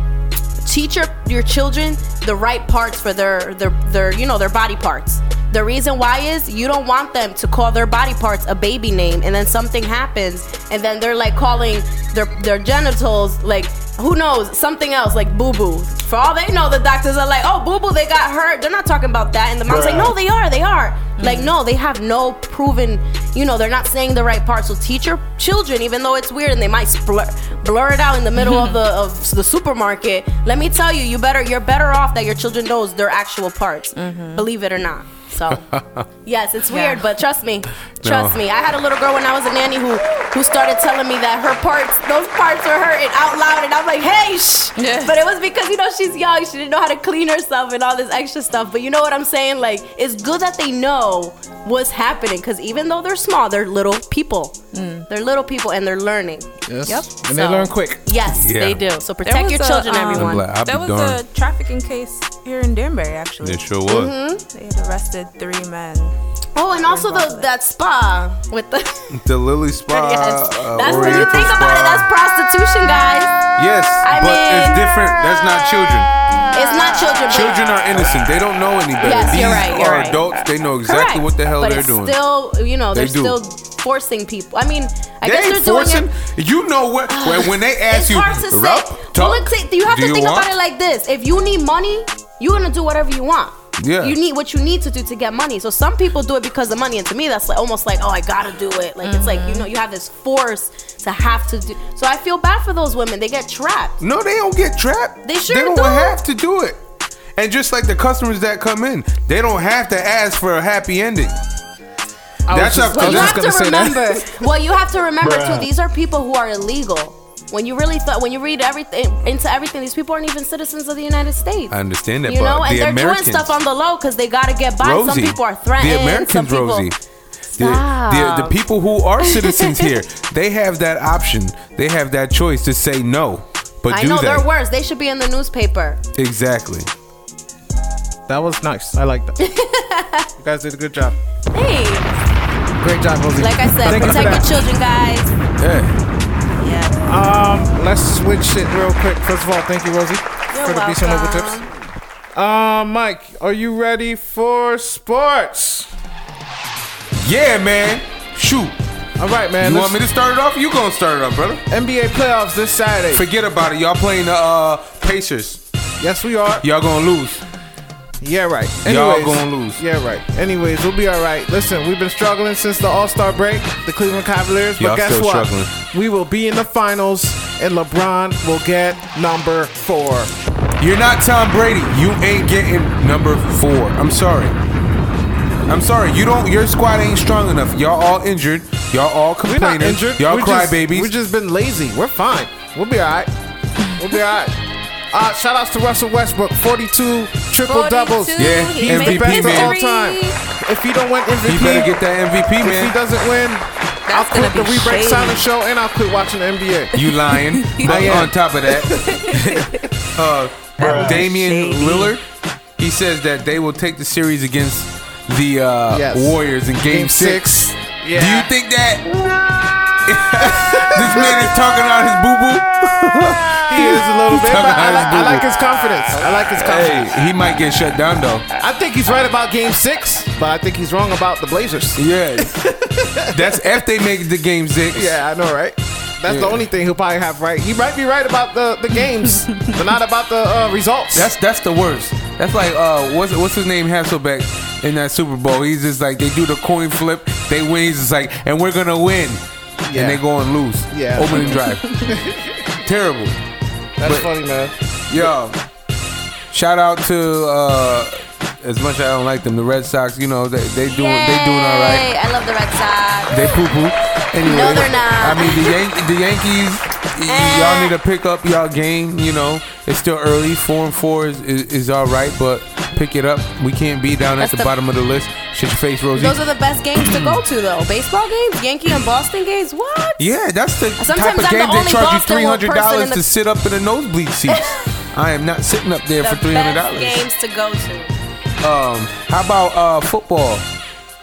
[0.65, 4.75] teach your your children the right parts for their their their you know their body
[4.75, 5.21] parts.
[5.53, 8.91] The reason why is you don't want them to call their body parts a baby
[8.91, 11.81] name, and then something happens, and then they're like calling
[12.13, 13.65] their their genitals like
[13.97, 15.79] who knows something else like boo boo.
[15.79, 18.61] For all they know, the doctors are like, oh boo boo, they got hurt.
[18.61, 20.91] They're not talking about that, and the mom's like, no, they are, they are.
[20.91, 21.23] Mm.
[21.23, 22.99] Like no, they have no proven.
[23.33, 24.65] You know, they're not saying the right part.
[24.65, 27.25] So teach your children, even though it's weird and they might blur,
[27.63, 29.31] blur it out in the middle of the mm-hmm.
[29.31, 30.27] of the supermarket.
[30.45, 33.49] Let me tell you, you better you're better off that your children knows their actual
[33.49, 33.93] parts.
[33.93, 34.35] Mm-hmm.
[34.35, 35.05] Believe it or not.
[35.37, 35.57] So
[36.25, 37.61] yes, it's weird, but trust me,
[38.01, 38.37] trust No.
[38.41, 38.49] me.
[38.49, 39.93] I had a little girl when I was a nanny who
[40.33, 43.85] who started telling me that her parts, those parts were hurting out loud, and I'm
[43.85, 44.69] like, hey, shh.
[45.07, 47.71] But it was because you know she's young, she didn't know how to clean herself
[47.73, 48.71] and all this extra stuff.
[48.71, 49.59] But you know what I'm saying?
[49.59, 51.33] Like, it's good that they know
[51.65, 54.53] what's happening because even though they're small, they're little people.
[55.09, 56.41] They're little people and they're learning.
[56.69, 56.89] Yes.
[56.89, 57.03] Yep.
[57.29, 57.99] And they learn quick.
[58.07, 58.59] Yes, Yeah.
[58.61, 58.89] they do.
[58.99, 60.39] So protect your a, children, um, everyone.
[60.41, 61.21] I'll There was darned.
[61.21, 63.53] a trafficking case here in Danbury, actually.
[63.53, 64.09] It sure was.
[64.09, 64.53] Mhm.
[64.53, 65.95] They had arrested three men.
[66.59, 68.81] Oh, and also the that spa with the.
[69.25, 70.09] The Lily Spa.
[70.09, 71.85] yes, uh, that's when you think about it.
[71.85, 73.23] That's prostitution, guys.
[73.61, 75.11] Yes, I but it's different.
[75.25, 76.01] That's not children.
[76.57, 77.29] It's not children.
[77.29, 78.27] Children are innocent.
[78.27, 79.09] They don't know any better.
[79.09, 80.09] Yes, These you're right, you're are right.
[80.09, 80.41] adults.
[80.49, 81.23] They know exactly Correct.
[81.23, 82.07] what the hell but they're it's doing.
[82.07, 83.21] Still, you know, They they're do.
[83.21, 83.41] still
[83.77, 84.57] forcing people.
[84.57, 84.83] I mean,
[85.21, 86.09] I they guess they're doing forcing.
[86.37, 86.49] it.
[86.49, 87.11] You know what?
[87.29, 88.57] When, when they ask It's you, hard to say.
[88.57, 91.61] "Rup, Well, talk, you have to think want?" about it like this: if you need
[91.61, 92.03] money,
[92.41, 93.53] you're gonna do whatever you want.
[93.83, 94.05] Yeah.
[94.05, 95.59] You need what you need to do to get money.
[95.59, 97.99] So some people do it because of money, and to me, that's like almost like,
[98.01, 98.97] oh, I gotta do it.
[98.97, 100.69] Like it's like you know, you have this force
[101.03, 101.75] to have to do.
[101.95, 103.19] So I feel bad for those women.
[103.19, 104.01] They get trapped.
[104.01, 105.27] No, they don't get trapped.
[105.27, 105.83] They sure They don't do.
[105.83, 106.75] have to do it.
[107.37, 110.61] And just like the customers that come in, they don't have to ask for a
[110.61, 111.29] happy ending.
[112.47, 113.25] That's up to Well, you them.
[113.27, 114.15] have to remember.
[114.41, 115.55] well, you have to remember Bruh.
[115.59, 115.65] too.
[115.65, 117.13] These are people who are illegal.
[117.51, 120.87] When you really thought, when you read everything into everything, these people aren't even citizens
[120.87, 121.71] of the United States.
[121.71, 124.17] I understand that, you know, and the they're Americans, doing stuff on the low because
[124.17, 124.89] they gotta get by.
[124.89, 125.91] Rosie, some people are threatened.
[125.91, 126.89] the some Americans, people, Rosie.
[127.57, 130.01] The, the, the people who are citizens here,
[130.33, 131.43] they have that option.
[131.75, 133.43] They have that choice to say no.
[133.81, 134.27] But I do know they?
[134.27, 134.69] they're worse.
[134.69, 135.97] They should be in the newspaper.
[136.17, 136.81] Exactly.
[138.27, 138.95] That was nice.
[138.97, 139.39] I like that.
[140.37, 141.13] you guys did a good job.
[141.53, 141.85] Hey,
[142.83, 143.41] Great job, Rosie.
[143.41, 145.61] like I said, Thank you protect your children, guys.
[145.61, 146.06] Yeah.
[147.07, 149.17] Um, let's switch it real quick.
[149.19, 152.37] First of all, thank you, Rosie, for the Be So Noble tips.
[152.37, 155.87] Um, Mike, are you ready for sports?
[157.27, 158.01] Yeah, man.
[158.35, 158.69] Shoot.
[159.19, 159.73] All right, man.
[159.73, 160.55] you want me to start it off?
[160.57, 161.55] You gonna start it off, brother?
[161.67, 163.13] NBA playoffs this Saturday.
[163.13, 163.79] Forget about it.
[163.79, 165.71] Y'all playing the uh, Pacers.
[166.03, 166.59] Yes, we are.
[166.63, 167.41] Y'all gonna lose.
[168.21, 168.67] Yeah, right.
[168.87, 169.79] Y'all gonna lose.
[169.81, 170.19] Yeah, right.
[170.37, 171.47] Anyways, we'll be all right.
[171.49, 174.77] Listen, we've been struggling since the All Star break, the Cleveland Cavaliers.
[174.79, 175.45] But Y'all guess what?
[175.45, 175.65] struggling.
[176.01, 177.23] We will be in the finals,
[177.61, 180.11] and LeBron will get number four.
[180.83, 181.79] You're not Tom Brady.
[182.01, 183.83] You ain't getting number four.
[183.99, 184.47] I'm sorry.
[185.69, 186.11] I'm sorry.
[186.13, 186.51] You don't.
[186.51, 187.77] Your squad ain't strong enough.
[187.79, 188.61] Y'all all injured.
[188.93, 190.19] Y'all all We're not injured.
[190.19, 191.01] Y'all We're cry just- babies.
[191.01, 191.91] We've just been lazy.
[191.97, 192.47] We're fine.
[192.75, 193.27] We'll be all right.
[194.01, 194.66] We'll be all right.
[195.13, 198.27] Uh, shout outs to Russell Westbrook, 42 triple doubles.
[198.29, 200.13] Yeah, he he's the made best of all time.
[200.69, 202.85] If he don't win MVP, He better get that MVP, if man.
[202.87, 203.49] he doesn't win,
[204.13, 205.03] I'll quit the be We Break.
[205.07, 206.89] Silent show and I'll quit watching the NBA.
[206.99, 207.61] You lying.
[207.87, 208.23] but I am.
[208.23, 208.83] on top of that,
[210.19, 212.19] uh, Damian Lillard,
[212.77, 214.83] he says that they will take the series against
[215.37, 216.17] the uh, Yes.
[216.17, 217.51] Warriors in Game, Game six.
[217.71, 217.71] six.
[218.05, 219.03] Do you think that
[220.07, 223.56] this man is talking out his boo boo?
[223.75, 226.07] He is a little bit, but I like, his I like his confidence.
[226.23, 227.11] I like his confidence.
[227.11, 228.39] Hey, he might get shut down though.
[228.49, 231.97] I think he's right about Game Six, but I think he's wrong about the Blazers.
[231.99, 232.35] Yeah,
[233.35, 235.03] that's if they make the game six.
[235.03, 235.73] Yeah, I know, right?
[236.21, 237.59] That's the only thing he'll probably have right.
[237.59, 241.15] He might be right about the, the games, but not about the uh, results.
[241.15, 242.11] That's that's the worst.
[242.37, 244.41] That's like uh, what's what's his name Hasselbeck
[244.83, 245.61] in that Super Bowl.
[245.61, 247.83] He's just like they do the coin flip, they win.
[247.83, 249.29] He's just like, and we're gonna win,
[249.93, 250.01] Yeah.
[250.01, 250.75] and they go and lose.
[250.95, 251.19] Yeah.
[251.21, 251.79] opening drive.
[252.87, 253.27] Terrible.
[253.97, 254.69] That's But- funny, man.
[255.11, 255.49] Yo,
[256.51, 258.05] shout out to uh,
[258.63, 260.17] as much as I don't like them, the Red Sox.
[260.19, 262.13] You know they they doing they doing all right.
[262.13, 263.35] Yay, I love the Red Sox.
[263.35, 263.89] They poo poo.
[264.37, 265.13] Anyway, No, they're not.
[265.13, 266.79] I mean the Yan- the Yankees.
[267.19, 269.17] y- Y'all need to pick up y'all game.
[269.19, 270.53] You know it's still early.
[270.55, 272.61] Four and four is, is, is all right, but
[272.97, 273.39] pick it up.
[273.63, 275.27] We can't be down That's at the, the- bottom of the list.
[275.53, 276.21] Shut your face, Rosie.
[276.25, 277.83] Those are the best games to go to, though.
[277.87, 279.73] Baseball games, Yankee and Boston games.
[279.73, 280.15] What?
[280.19, 283.23] yeah, that's the Sometimes type of I'm game only charge you three hundred dollars to
[283.23, 284.59] sit up in the nosebleed seats.
[285.17, 287.15] I am not sitting up there The for three hundred best dollars.
[287.15, 287.95] games to go to.
[288.67, 290.57] Um, how about uh, football?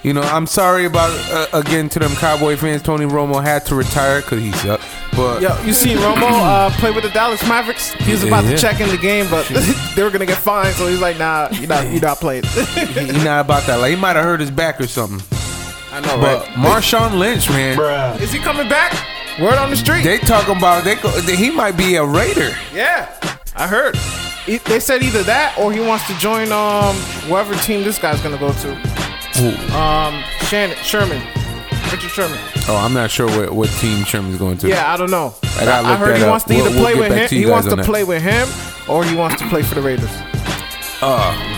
[0.05, 2.83] You know, I'm sorry about uh, again to them Cowboy fans.
[2.83, 4.85] Tony Romo had to retire because he sucked.
[5.17, 7.93] But Yo, you seen Romo uh, play with the Dallas Mavericks?
[7.95, 8.51] He was about Yeah.
[8.51, 9.47] to check in the game, but
[9.97, 12.45] they were gonna get fined, so he's like, "Nah, you're not, you're not playing."
[12.75, 13.77] he, he not about that.
[13.81, 15.23] Like he might have hurt his back or something.
[15.91, 16.49] I know, But right?
[16.57, 18.21] Marshawn Lynch, man, Bruh.
[18.21, 18.93] Is he coming back?
[19.41, 20.03] Word on the street.
[20.05, 22.51] they talking about they go, he might be a Raider.
[22.75, 23.09] yeah,
[23.57, 23.97] I heard.
[24.45, 26.95] He- They said either that or he wants to join um
[27.31, 28.94] whatever team this guy's gonna go to.
[29.37, 31.21] Um, Shannon Sherman,
[31.91, 32.39] Richard Sherman.
[32.69, 34.69] Oh, I'm not sure what, what team Sherman's going to.
[34.69, 35.35] Yeah, I don't know.
[35.43, 36.31] I look heard he up.
[36.31, 37.29] wants to We'll- either we'll play with him.
[37.39, 37.85] He wants to that.
[37.85, 38.49] play with him,
[38.89, 40.11] or he wants to play for the Raiders.
[41.03, 41.54] Uh,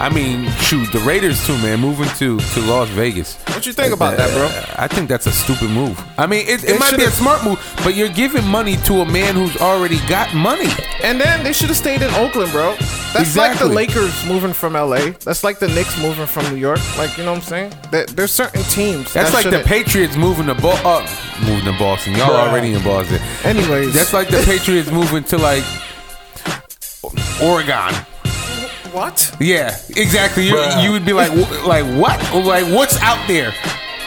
[0.00, 3.36] I mean, shoot, the Raiders too, man, moving to to Las Vegas.
[3.48, 4.46] What you think about that, bro?
[4.82, 6.02] I think that's a stupid move.
[6.16, 9.04] I mean, it, it might be a smart move, but you're giving money to a
[9.04, 10.70] man who's already got money.
[11.02, 12.76] And then they should have stayed in Oakland, bro.
[13.12, 15.10] That's like the Lakers moving from LA.
[15.22, 16.80] That's like the Knicks moving from New York.
[16.96, 17.74] Like you know what I'm saying?
[17.90, 19.12] That there's certain teams.
[19.12, 21.06] That's that like the Patriots moving to Bo- uh,
[21.42, 22.14] moving to Boston.
[22.14, 22.48] Y'all Bruh.
[22.48, 23.20] already in Boston.
[23.44, 25.64] Anyways, That's like the Patriots moving to like
[27.42, 27.92] Oregon.
[28.92, 29.34] What?
[29.40, 30.46] Yeah, exactly.
[30.46, 30.82] You, Bruh.
[30.84, 32.18] you would be like, wh- like what?
[32.34, 33.52] Like what's out there?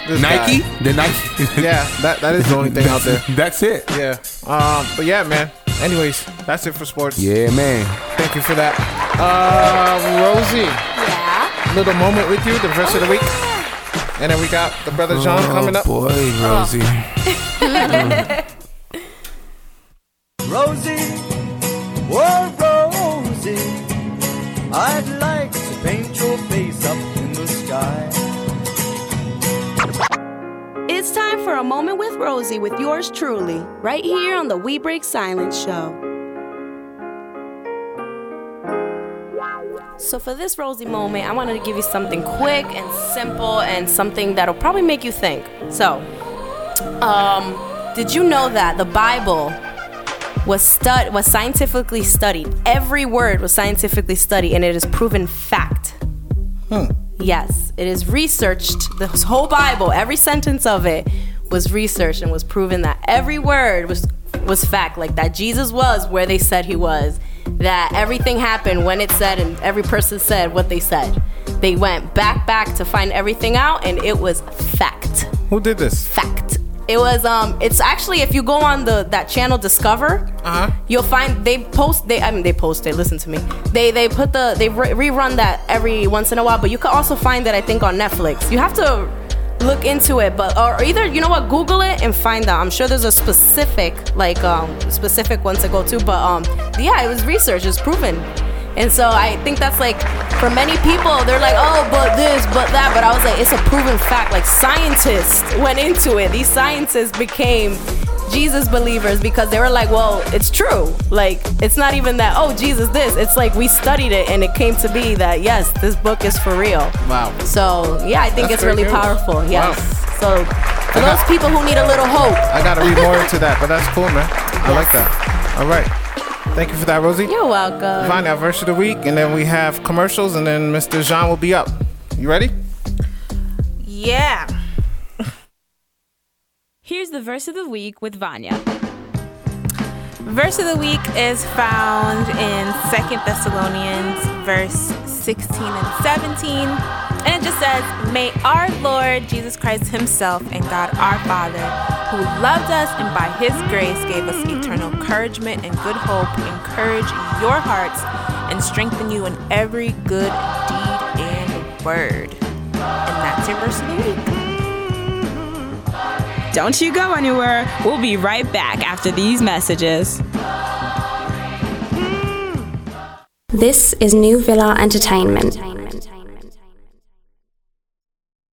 [0.08, 0.60] This Nike?
[0.60, 0.80] guy.
[0.84, 1.62] The Nike.
[1.62, 3.24] Yeah, that that is the only thing out there.
[3.36, 3.86] That's it.
[3.92, 4.18] Yeah.
[4.46, 4.86] Um.
[4.96, 5.52] But yeah, man.
[5.82, 7.18] Anyways, that's it for sports.
[7.20, 7.86] Yeah, man.
[8.16, 8.74] Thank you for that.
[9.20, 10.60] Uh, Rosie.
[10.62, 11.74] Yeah.
[11.76, 13.24] Little moment with you the rest of the week.
[14.22, 15.86] And then we got the brother John coming up.
[15.88, 16.80] Oh, boy, Rosie.
[20.54, 20.96] Rosie,
[22.12, 22.53] oh Rosie,
[24.76, 28.10] I'd like to paint your face up in the sky.
[30.90, 34.80] It's time for a moment with Rosie with yours truly, right here on the We
[34.80, 35.96] Break Silence show.
[39.98, 43.88] So, for this Rosie moment, I wanted to give you something quick and simple and
[43.88, 45.46] something that'll probably make you think.
[45.70, 46.00] So,
[47.00, 47.54] um,
[47.96, 49.54] did you know that the Bible
[50.46, 52.54] was stud was scientifically studied?
[52.66, 55.96] Every word was scientifically studied, and it is proven fact.
[56.70, 56.86] Hmm.
[57.20, 58.98] Yes, it is researched.
[59.00, 61.08] The whole Bible, every sentence of it
[61.50, 64.08] was researched and was proven that every word was
[64.46, 64.98] was fact.
[64.98, 67.20] Like that Jesus was where they said he was.
[67.46, 71.22] That everything happened when it said, and every person said what they said.
[71.62, 74.42] They went back back to find everything out, and it was
[74.78, 75.24] fact.
[75.50, 76.06] Who did this?
[76.06, 76.58] Fact.
[76.88, 77.58] It was um.
[77.62, 80.72] It's actually if you go on the that channel Discover, Uh huh.
[80.88, 82.96] you'll find they post they I mean they post it.
[82.96, 83.38] Listen to me.
[83.72, 86.58] They they put the they re- rerun that every once in a while.
[86.58, 88.52] But you can also find it I think on Netflix.
[88.52, 89.08] You have to
[89.66, 92.60] look into it, but or either you know what, Google it and find out.
[92.60, 96.04] I'm sure there's a specific like um specific one to go to.
[96.04, 96.44] But um
[96.78, 97.66] yeah, it was research.
[97.66, 98.16] It's proven.
[98.76, 100.00] And so I think that's like
[100.40, 102.92] for many people, they're like, oh, but this, but that.
[102.94, 104.32] But I was like, it's a proven fact.
[104.32, 106.32] Like scientists went into it.
[106.32, 107.78] These scientists became
[108.32, 110.92] Jesus believers because they were like, well, it's true.
[111.12, 113.16] Like it's not even that, oh, Jesus this.
[113.16, 116.38] It's like we studied it and it came to be that yes, this book is
[116.40, 116.90] for real.
[117.08, 117.32] Wow.
[117.40, 118.92] So yeah, I think That's it's really news.
[118.92, 119.44] powerful.
[119.46, 119.78] Yes.
[119.78, 120.10] Wow.
[120.20, 122.34] So for got- those people who need a little hope.
[122.54, 124.28] I gotta read more into that, but that's cool, man.
[124.66, 125.60] I like that.
[125.60, 126.03] All right.
[126.56, 127.26] Thank you for that, Rosie.
[127.26, 128.08] You're welcome.
[128.08, 131.04] Find our verse of the week, and then we have commercials, and then Mr.
[131.04, 131.68] Jean will be up.
[132.16, 132.52] You ready?
[133.80, 134.48] Yeah.
[136.84, 138.54] Here's the verse of the week with Vania.
[140.22, 147.03] Verse of the week is found in Second Thessalonians, verse 16 and 17.
[147.26, 151.64] And it just says, May our Lord Jesus Christ Himself and God our Father,
[152.12, 157.10] who loved us and by His grace gave us eternal encouragement and good hope, encourage
[157.42, 158.02] your hearts
[158.52, 162.34] and strengthen you in every good deed and word.
[162.34, 164.44] And that's your verse of the week.
[166.54, 167.68] Don't you go anywhere.
[167.84, 170.22] We'll be right back after these messages.
[173.50, 175.58] This is New Villa Entertainment.